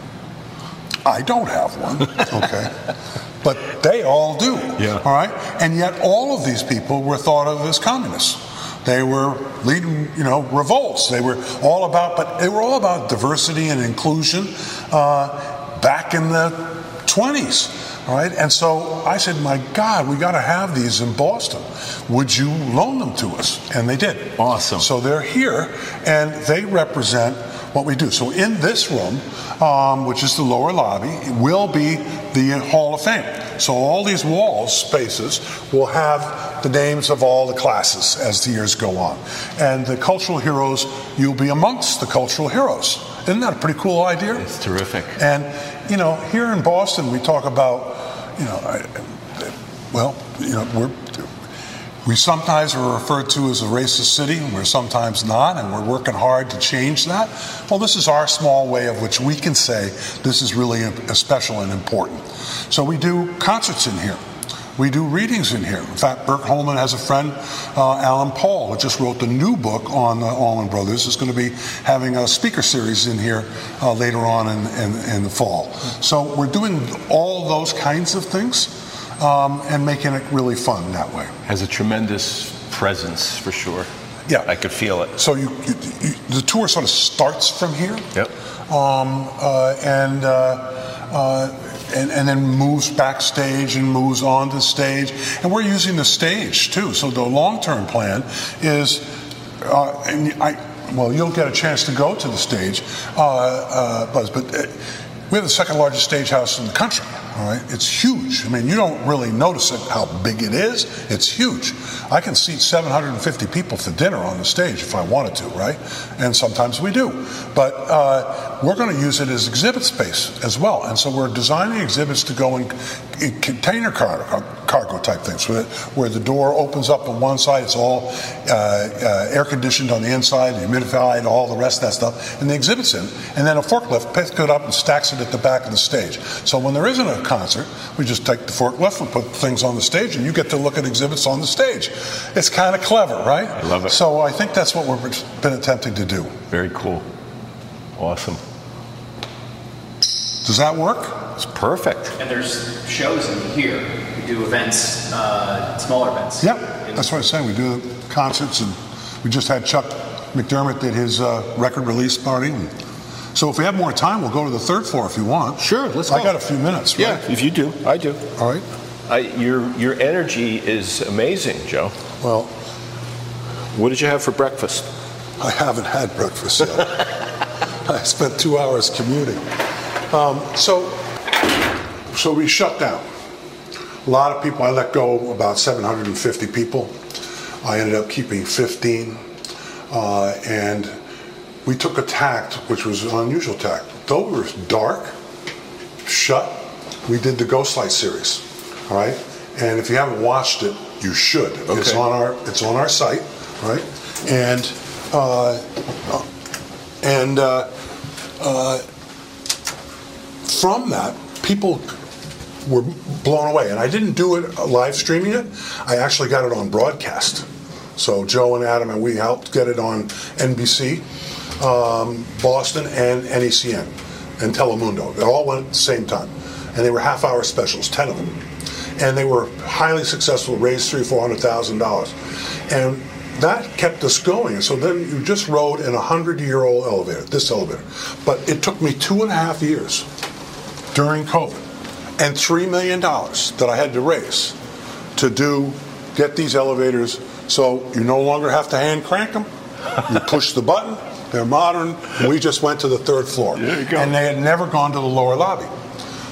I 1.06 1.22
don't 1.22 1.48
have 1.48 1.76
one, 1.78 2.02
okay? 2.44 2.94
but 3.42 3.82
they 3.82 4.02
all 4.02 4.36
do, 4.36 4.54
yeah. 4.78 5.00
all 5.04 5.12
right? 5.12 5.30
And 5.60 5.76
yet 5.76 6.00
all 6.02 6.36
of 6.38 6.44
these 6.44 6.62
people 6.62 7.02
were 7.02 7.16
thought 7.16 7.46
of 7.46 7.66
as 7.66 7.78
communists. 7.78 8.46
They 8.84 9.02
were 9.02 9.36
leading, 9.64 10.08
you 10.16 10.24
know, 10.24 10.42
revolts. 10.42 11.10
They 11.10 11.20
were 11.20 11.42
all 11.62 11.84
about, 11.84 12.16
but 12.16 12.38
they 12.38 12.48
were 12.48 12.62
all 12.62 12.78
about 12.78 13.10
diversity 13.10 13.68
and 13.68 13.80
inclusion 13.80 14.46
uh, 14.90 15.80
back 15.80 16.14
in 16.14 16.30
the 16.30 16.50
20s. 17.06 18.08
All 18.08 18.16
right, 18.16 18.32
and 18.32 18.50
so 18.50 19.04
I 19.04 19.18
said, 19.18 19.40
"My 19.42 19.58
God, 19.74 20.08
we 20.08 20.16
got 20.16 20.32
to 20.32 20.40
have 20.40 20.74
these 20.74 21.02
in 21.02 21.12
Boston. 21.12 21.62
Would 22.08 22.34
you 22.34 22.50
loan 22.50 22.98
them 22.98 23.14
to 23.16 23.28
us?" 23.36 23.60
And 23.76 23.88
they 23.88 23.96
did. 23.96 24.38
Awesome. 24.38 24.80
So 24.80 25.00
they're 25.00 25.20
here, 25.20 25.72
and 26.06 26.32
they 26.46 26.64
represent 26.64 27.36
what 27.72 27.84
we 27.84 27.94
do. 27.94 28.10
So 28.10 28.30
in 28.30 28.60
this 28.60 28.90
room, 28.90 29.20
um, 29.62 30.06
which 30.06 30.22
is 30.22 30.36
the 30.36 30.42
lower 30.42 30.72
lobby, 30.72 31.18
will 31.40 31.68
be 31.68 31.96
the 32.34 32.62
Hall 32.70 32.94
of 32.94 33.02
Fame. 33.02 33.24
So 33.60 33.74
all 33.74 34.04
these 34.04 34.24
wall 34.24 34.68
spaces 34.68 35.40
will 35.72 35.86
have 35.86 36.62
the 36.62 36.68
names 36.68 37.10
of 37.10 37.22
all 37.22 37.46
the 37.46 37.54
classes 37.54 38.20
as 38.20 38.44
the 38.44 38.52
years 38.52 38.74
go 38.74 38.96
on. 38.96 39.18
And 39.58 39.86
the 39.86 39.96
cultural 39.96 40.38
heroes, 40.38 40.86
you'll 41.18 41.34
be 41.34 41.48
amongst 41.48 42.00
the 42.00 42.06
cultural 42.06 42.48
heroes. 42.48 42.98
Isn't 43.22 43.40
that 43.40 43.54
a 43.54 43.58
pretty 43.58 43.78
cool 43.78 44.02
idea? 44.02 44.38
It's 44.40 44.62
terrific. 44.62 45.04
And, 45.20 45.44
you 45.90 45.96
know, 45.96 46.16
here 46.32 46.52
in 46.52 46.62
Boston, 46.62 47.12
we 47.12 47.18
talk 47.18 47.44
about, 47.44 48.38
you 48.38 48.46
know, 48.46 48.56
I, 48.56 48.86
well, 49.92 50.16
you 50.38 50.52
know, 50.52 50.66
we're 50.74 50.90
we 52.06 52.16
sometimes 52.16 52.74
are 52.74 52.94
referred 52.94 53.28
to 53.30 53.50
as 53.50 53.62
a 53.62 53.66
racist 53.66 54.14
city, 54.14 54.38
and 54.38 54.54
we're 54.54 54.64
sometimes 54.64 55.24
not, 55.24 55.56
and 55.56 55.72
we're 55.72 55.84
working 55.84 56.14
hard 56.14 56.50
to 56.50 56.58
change 56.58 57.06
that. 57.06 57.28
Well, 57.70 57.78
this 57.78 57.96
is 57.96 58.08
our 58.08 58.26
small 58.26 58.68
way 58.68 58.88
of 58.88 59.02
which 59.02 59.20
we 59.20 59.34
can 59.34 59.54
say 59.54 59.88
this 60.22 60.40
is 60.40 60.54
really 60.54 60.80
special 61.14 61.60
and 61.60 61.70
important. 61.70 62.20
So 62.70 62.84
we 62.84 62.96
do 62.96 63.32
concerts 63.34 63.86
in 63.86 63.98
here. 63.98 64.16
We 64.78 64.88
do 64.88 65.04
readings 65.04 65.52
in 65.52 65.62
here. 65.62 65.80
In 65.80 65.84
fact, 65.84 66.26
Bert 66.26 66.40
Holman 66.40 66.78
has 66.78 66.94
a 66.94 66.98
friend, 66.98 67.32
uh, 67.76 67.98
Alan 67.98 68.30
Paul, 68.30 68.72
who 68.72 68.78
just 68.78 68.98
wrote 68.98 69.18
the 69.18 69.26
new 69.26 69.54
book 69.54 69.90
on 69.90 70.20
the 70.20 70.26
Allman 70.26 70.70
Brothers. 70.70 71.06
Is 71.06 71.16
going 71.16 71.30
to 71.30 71.36
be 71.36 71.50
having 71.84 72.16
a 72.16 72.26
speaker 72.26 72.62
series 72.62 73.06
in 73.06 73.18
here 73.18 73.44
uh, 73.82 73.92
later 73.92 74.20
on 74.20 74.48
in, 74.48 74.66
in, 74.80 75.16
in 75.16 75.22
the 75.24 75.28
fall. 75.28 75.70
So 76.00 76.34
we're 76.34 76.50
doing 76.50 76.80
all 77.10 77.46
those 77.46 77.74
kinds 77.74 78.14
of 78.14 78.24
things 78.24 78.89
um, 79.20 79.60
and 79.64 79.84
making 79.84 80.14
it 80.14 80.22
really 80.32 80.54
fun 80.54 80.92
that 80.92 81.12
way. 81.14 81.26
Has 81.46 81.62
a 81.62 81.66
tremendous 81.66 82.56
presence 82.70 83.36
for 83.36 83.52
sure. 83.52 83.84
Yeah, 84.28 84.44
I 84.46 84.54
could 84.54 84.72
feel 84.72 85.02
it. 85.02 85.18
So 85.18 85.34
you, 85.34 85.50
you, 85.50 85.74
you 86.00 86.14
the 86.28 86.42
tour 86.46 86.68
sort 86.68 86.84
of 86.84 86.90
starts 86.90 87.48
from 87.50 87.74
here. 87.74 87.96
Yep. 88.14 88.30
Um, 88.70 89.28
uh, 89.40 89.76
and. 89.82 90.24
Uh, 90.24 90.76
uh, 91.12 91.66
and, 91.92 92.12
and, 92.12 92.28
then 92.28 92.40
moves 92.40 92.88
backstage 92.88 93.74
and 93.74 93.90
moves 93.90 94.22
on 94.22 94.48
to 94.50 94.60
stage. 94.60 95.12
And 95.42 95.50
we're 95.50 95.62
using 95.62 95.96
the 95.96 96.04
stage 96.04 96.70
too. 96.72 96.94
So 96.94 97.10
the 97.10 97.22
long 97.22 97.60
term 97.60 97.84
plan 97.86 98.22
is, 98.62 99.00
uh, 99.62 100.00
and 100.06 100.40
I, 100.40 100.52
well, 100.94 101.12
you'll 101.12 101.32
get 101.32 101.48
a 101.48 101.52
chance 101.52 101.84
to 101.86 101.92
go 101.92 102.14
to 102.14 102.28
the 102.28 102.36
stage, 102.36 102.82
uh, 103.16 103.20
uh, 103.20 104.12
Buzz, 104.12 104.30
but 104.30 104.54
uh, 104.54 104.66
we 105.30 105.36
have 105.36 105.42
the 105.42 105.48
second 105.48 105.78
largest 105.78 106.04
stage 106.04 106.30
house 106.30 106.60
in 106.60 106.66
the 106.66 106.72
country. 106.72 107.04
All 107.40 107.46
right, 107.46 107.72
it's 107.72 107.88
huge. 107.88 108.44
I 108.44 108.50
mean, 108.50 108.68
you 108.68 108.76
don't 108.76 109.02
really 109.06 109.32
notice 109.32 109.70
it 109.72 109.80
how 109.88 110.04
big 110.22 110.42
it 110.42 110.52
is. 110.52 110.84
It's 111.10 111.26
huge. 111.26 111.72
I 112.12 112.20
can 112.20 112.34
seat 112.34 112.58
750 112.58 113.46
people 113.46 113.78
for 113.78 113.92
dinner 113.92 114.18
on 114.18 114.36
the 114.36 114.44
stage 114.44 114.82
if 114.82 114.94
I 114.94 115.02
wanted 115.02 115.36
to, 115.36 115.46
right? 115.48 115.78
And 116.18 116.36
sometimes 116.36 116.82
we 116.82 116.90
do. 116.90 117.08
But 117.54 117.72
uh, 117.74 118.49
we're 118.62 118.74
going 118.74 118.94
to 118.94 119.00
use 119.00 119.20
it 119.20 119.28
as 119.28 119.48
exhibit 119.48 119.82
space 119.82 120.42
as 120.44 120.58
well. 120.58 120.84
And 120.84 120.98
so 120.98 121.14
we're 121.14 121.32
designing 121.32 121.80
exhibits 121.80 122.22
to 122.24 122.32
go 122.32 122.56
in, 122.56 122.70
in 123.20 123.40
container 123.40 123.90
cargo, 123.90 124.40
cargo 124.66 124.98
type 124.98 125.20
things, 125.20 125.48
where, 125.48 125.64
where, 125.94 126.08
the 126.08 126.20
door 126.20 126.52
opens 126.54 126.90
up 126.90 127.08
on 127.08 127.20
one 127.20 127.38
side, 127.38 127.62
it's 127.62 127.76
all 127.76 128.08
uh, 128.48 128.52
uh, 128.52 129.28
air 129.30 129.44
conditioned 129.44 129.90
on 129.90 130.02
the 130.02 130.12
inside, 130.12 130.54
humidified, 130.54 131.24
all 131.24 131.48
the 131.48 131.56
rest 131.56 131.82
of 131.82 131.88
that 131.88 131.92
stuff, 131.92 132.40
and 132.40 132.50
the 132.50 132.54
exhibit's 132.54 132.94
in. 132.94 133.06
And 133.36 133.46
then 133.46 133.56
a 133.56 133.62
forklift 133.62 134.14
picks 134.14 134.30
it 134.30 134.50
up 134.50 134.64
and 134.64 134.74
stacks 134.74 135.12
it 135.12 135.20
at 135.20 135.32
the 135.32 135.38
back 135.38 135.64
of 135.64 135.70
the 135.70 135.76
stage. 135.76 136.18
So 136.44 136.58
when 136.58 136.74
there 136.74 136.86
isn't 136.86 137.06
a 137.06 137.22
concert, 137.22 137.66
we 137.96 138.04
just 138.04 138.26
take 138.26 138.40
the 138.40 138.52
forklift 138.52 139.00
and 139.00 139.10
put 139.10 139.24
things 139.24 139.62
on 139.62 139.74
the 139.74 139.82
stage, 139.82 140.16
and 140.16 140.24
you 140.24 140.32
get 140.32 140.50
to 140.50 140.56
look 140.56 140.76
at 140.76 140.84
exhibits 140.84 141.26
on 141.26 141.40
the 141.40 141.46
stage. 141.46 141.90
It's 142.34 142.50
kind 142.50 142.74
of 142.74 142.82
clever, 142.82 143.14
right? 143.14 143.48
I 143.48 143.62
love 143.62 143.86
it. 143.86 143.90
So 143.90 144.20
I 144.20 144.30
think 144.30 144.52
that's 144.52 144.74
what 144.74 144.86
we've 144.86 145.42
been 145.42 145.54
attempting 145.54 145.94
to 145.94 146.04
do. 146.04 146.22
Very 146.50 146.70
cool. 146.70 147.02
Awesome. 147.98 148.36
Does 150.50 150.56
that 150.56 150.74
work? 150.74 150.98
It's 151.36 151.46
perfect. 151.46 152.10
And 152.18 152.28
there's 152.28 152.84
shows 152.90 153.28
in 153.28 153.50
here. 153.52 153.78
We 154.20 154.26
do 154.26 154.42
events, 154.42 155.12
uh, 155.12 155.78
smaller 155.78 156.10
events. 156.10 156.42
Yep, 156.42 156.58
that's 156.96 157.12
what 157.12 157.18
I'm 157.18 157.22
saying. 157.22 157.46
We 157.46 157.54
do 157.54 157.80
concerts, 158.08 158.60
and 158.60 158.74
we 159.22 159.30
just 159.30 159.46
had 159.46 159.64
Chuck 159.64 159.84
McDermott 160.32 160.80
did 160.80 160.92
his 160.92 161.20
uh, 161.20 161.54
record 161.56 161.86
release 161.86 162.18
party. 162.18 162.50
And 162.50 162.68
so 163.32 163.48
if 163.48 163.58
we 163.58 163.64
have 163.64 163.76
more 163.76 163.92
time, 163.92 164.22
we'll 164.22 164.32
go 164.32 164.42
to 164.44 164.50
the 164.50 164.58
third 164.58 164.88
floor 164.88 165.06
if 165.06 165.16
you 165.16 165.24
want. 165.24 165.60
Sure, 165.60 165.86
let's 165.90 166.10
I 166.10 166.18
go. 166.18 166.24
got 166.24 166.34
a 166.34 166.40
few 166.40 166.58
minutes. 166.58 166.98
Right? 166.98 167.06
Yeah, 167.06 167.30
if 167.30 167.44
you 167.44 167.52
do, 167.52 167.72
I 167.86 167.96
do. 167.96 168.12
All 168.40 168.52
right. 168.52 168.62
I, 169.08 169.18
your 169.18 169.70
your 169.76 170.00
energy 170.00 170.56
is 170.56 171.00
amazing, 171.02 171.64
Joe. 171.68 171.92
Well, 172.24 172.42
what 173.76 173.90
did 173.90 174.00
you 174.00 174.08
have 174.08 174.20
for 174.20 174.32
breakfast? 174.32 174.84
I 175.40 175.50
haven't 175.52 175.86
had 175.86 176.12
breakfast 176.16 176.58
yet. 176.58 176.70
I 177.88 178.02
spent 178.02 178.40
two 178.40 178.58
hours 178.58 178.90
commuting. 178.90 179.38
Um, 180.12 180.40
so, 180.56 180.90
so 182.14 182.32
we 182.32 182.48
shut 182.48 182.80
down. 182.80 183.00
A 184.06 184.10
lot 184.10 184.36
of 184.36 184.42
people. 184.42 184.64
I 184.64 184.70
let 184.70 184.92
go 184.92 185.32
about 185.32 185.56
750 185.56 186.48
people. 186.48 186.90
I 187.64 187.78
ended 187.78 187.94
up 187.94 188.10
keeping 188.10 188.44
15, 188.44 189.16
uh, 189.92 190.34
and 190.46 190.90
we 191.64 191.76
took 191.76 191.98
a 191.98 192.02
tact 192.02 192.54
which 192.68 192.84
was 192.84 193.04
an 193.04 193.16
unusual 193.16 193.54
tact. 193.54 193.84
Though 194.06 194.26
we 194.26 194.38
were 194.38 194.48
dark, 194.66 195.14
shut, 196.06 196.50
we 197.08 197.20
did 197.20 197.38
the 197.38 197.44
Ghost 197.44 197.76
Light 197.76 197.92
series. 197.92 198.42
All 198.90 198.96
right, 198.96 199.14
and 199.60 199.78
if 199.78 199.88
you 199.88 199.96
haven't 199.96 200.22
watched 200.22 200.64
it, 200.64 200.74
you 201.02 201.14
should. 201.14 201.52
It's 201.78 201.94
on 201.94 202.10
our 202.12 202.32
it's 202.48 202.62
on 202.62 202.74
our 202.74 202.88
site, 202.88 203.22
right? 203.62 203.84
And 204.28 204.72
uh, 205.12 205.62
uh, 206.08 206.26
and 207.04 207.38
uh, 207.38 207.70
uh, 208.40 208.82
from 210.50 210.90
that, 210.90 211.16
people 211.42 211.80
were 212.68 212.82
blown 213.24 213.50
away. 213.50 213.70
And 213.70 213.78
I 213.78 213.88
didn't 213.88 214.12
do 214.12 214.36
it 214.36 214.58
uh, 214.58 214.66
live 214.66 214.94
streaming 214.94 215.32
it. 215.32 215.46
I 215.86 215.96
actually 215.96 216.28
got 216.28 216.44
it 216.44 216.52
on 216.52 216.68
broadcast. 216.68 217.46
So 217.98 218.24
Joe 218.24 218.56
and 218.56 218.64
Adam 218.64 218.90
and 218.90 219.02
we 219.02 219.16
helped 219.16 219.52
get 219.52 219.68
it 219.68 219.78
on 219.78 220.04
NBC, 220.38 221.00
um, 221.62 222.24
Boston, 222.42 222.86
and 222.86 223.24
NECN, 223.24 223.86
and 224.42 224.54
Telemundo. 224.54 225.14
They 225.14 225.22
all 225.22 225.44
went 225.44 225.66
at 225.66 225.72
the 225.72 225.78
same 225.78 226.06
time, 226.06 226.30
and 226.68 226.78
they 226.78 226.90
were 226.90 227.00
half-hour 227.00 227.42
specials, 227.42 227.88
ten 227.90 228.08
of 228.08 228.16
them, 228.16 228.28
and 229.02 229.18
they 229.18 229.24
were 229.24 229.50
highly 229.60 230.04
successful. 230.04 230.56
Raised 230.56 230.90
three, 230.90 231.04
four 231.04 231.20
hundred 231.20 231.40
thousand 231.40 231.76
dollars, 231.76 232.14
and 232.72 232.96
that 233.40 233.70
kept 233.76 234.02
us 234.02 234.18
going. 234.18 234.62
So 234.62 234.76
then 234.76 235.00
you 235.00 235.22
just 235.22 235.48
rode 235.48 235.80
in 235.80 235.94
a 235.94 236.00
hundred-year-old 236.00 236.86
elevator, 236.86 237.22
this 237.22 237.50
elevator, 237.50 237.84
but 238.24 238.48
it 238.48 238.62
took 238.62 238.80
me 238.80 238.94
two 238.94 239.22
and 239.22 239.30
a 239.30 239.34
half 239.34 239.60
years 239.60 240.06
during 240.94 241.24
COVID 241.24 241.70
and 242.20 242.36
$3 242.36 242.70
million 242.70 243.00
that 243.00 243.68
I 243.68 243.76
had 243.76 243.92
to 243.94 244.00
raise 244.00 244.54
to 245.16 245.30
do, 245.30 245.72
get 246.16 246.36
these 246.36 246.54
elevators 246.54 247.20
so 247.48 247.90
you 247.94 248.04
no 248.04 248.20
longer 248.20 248.50
have 248.50 248.68
to 248.70 248.78
hand 248.78 249.04
crank 249.04 249.32
them. 249.32 249.44
You 250.12 250.20
push 250.20 250.52
the 250.52 250.62
button, 250.62 250.96
they're 251.32 251.44
modern. 251.44 251.96
We 252.28 252.38
just 252.38 252.62
went 252.62 252.80
to 252.80 252.88
the 252.88 252.98
third 252.98 253.26
floor. 253.26 253.56
And 253.56 254.14
they 254.14 254.24
had 254.26 254.38
never 254.38 254.66
gone 254.66 254.92
to 254.92 254.98
the 254.98 255.06
lower 255.06 255.36
lobby. 255.36 255.66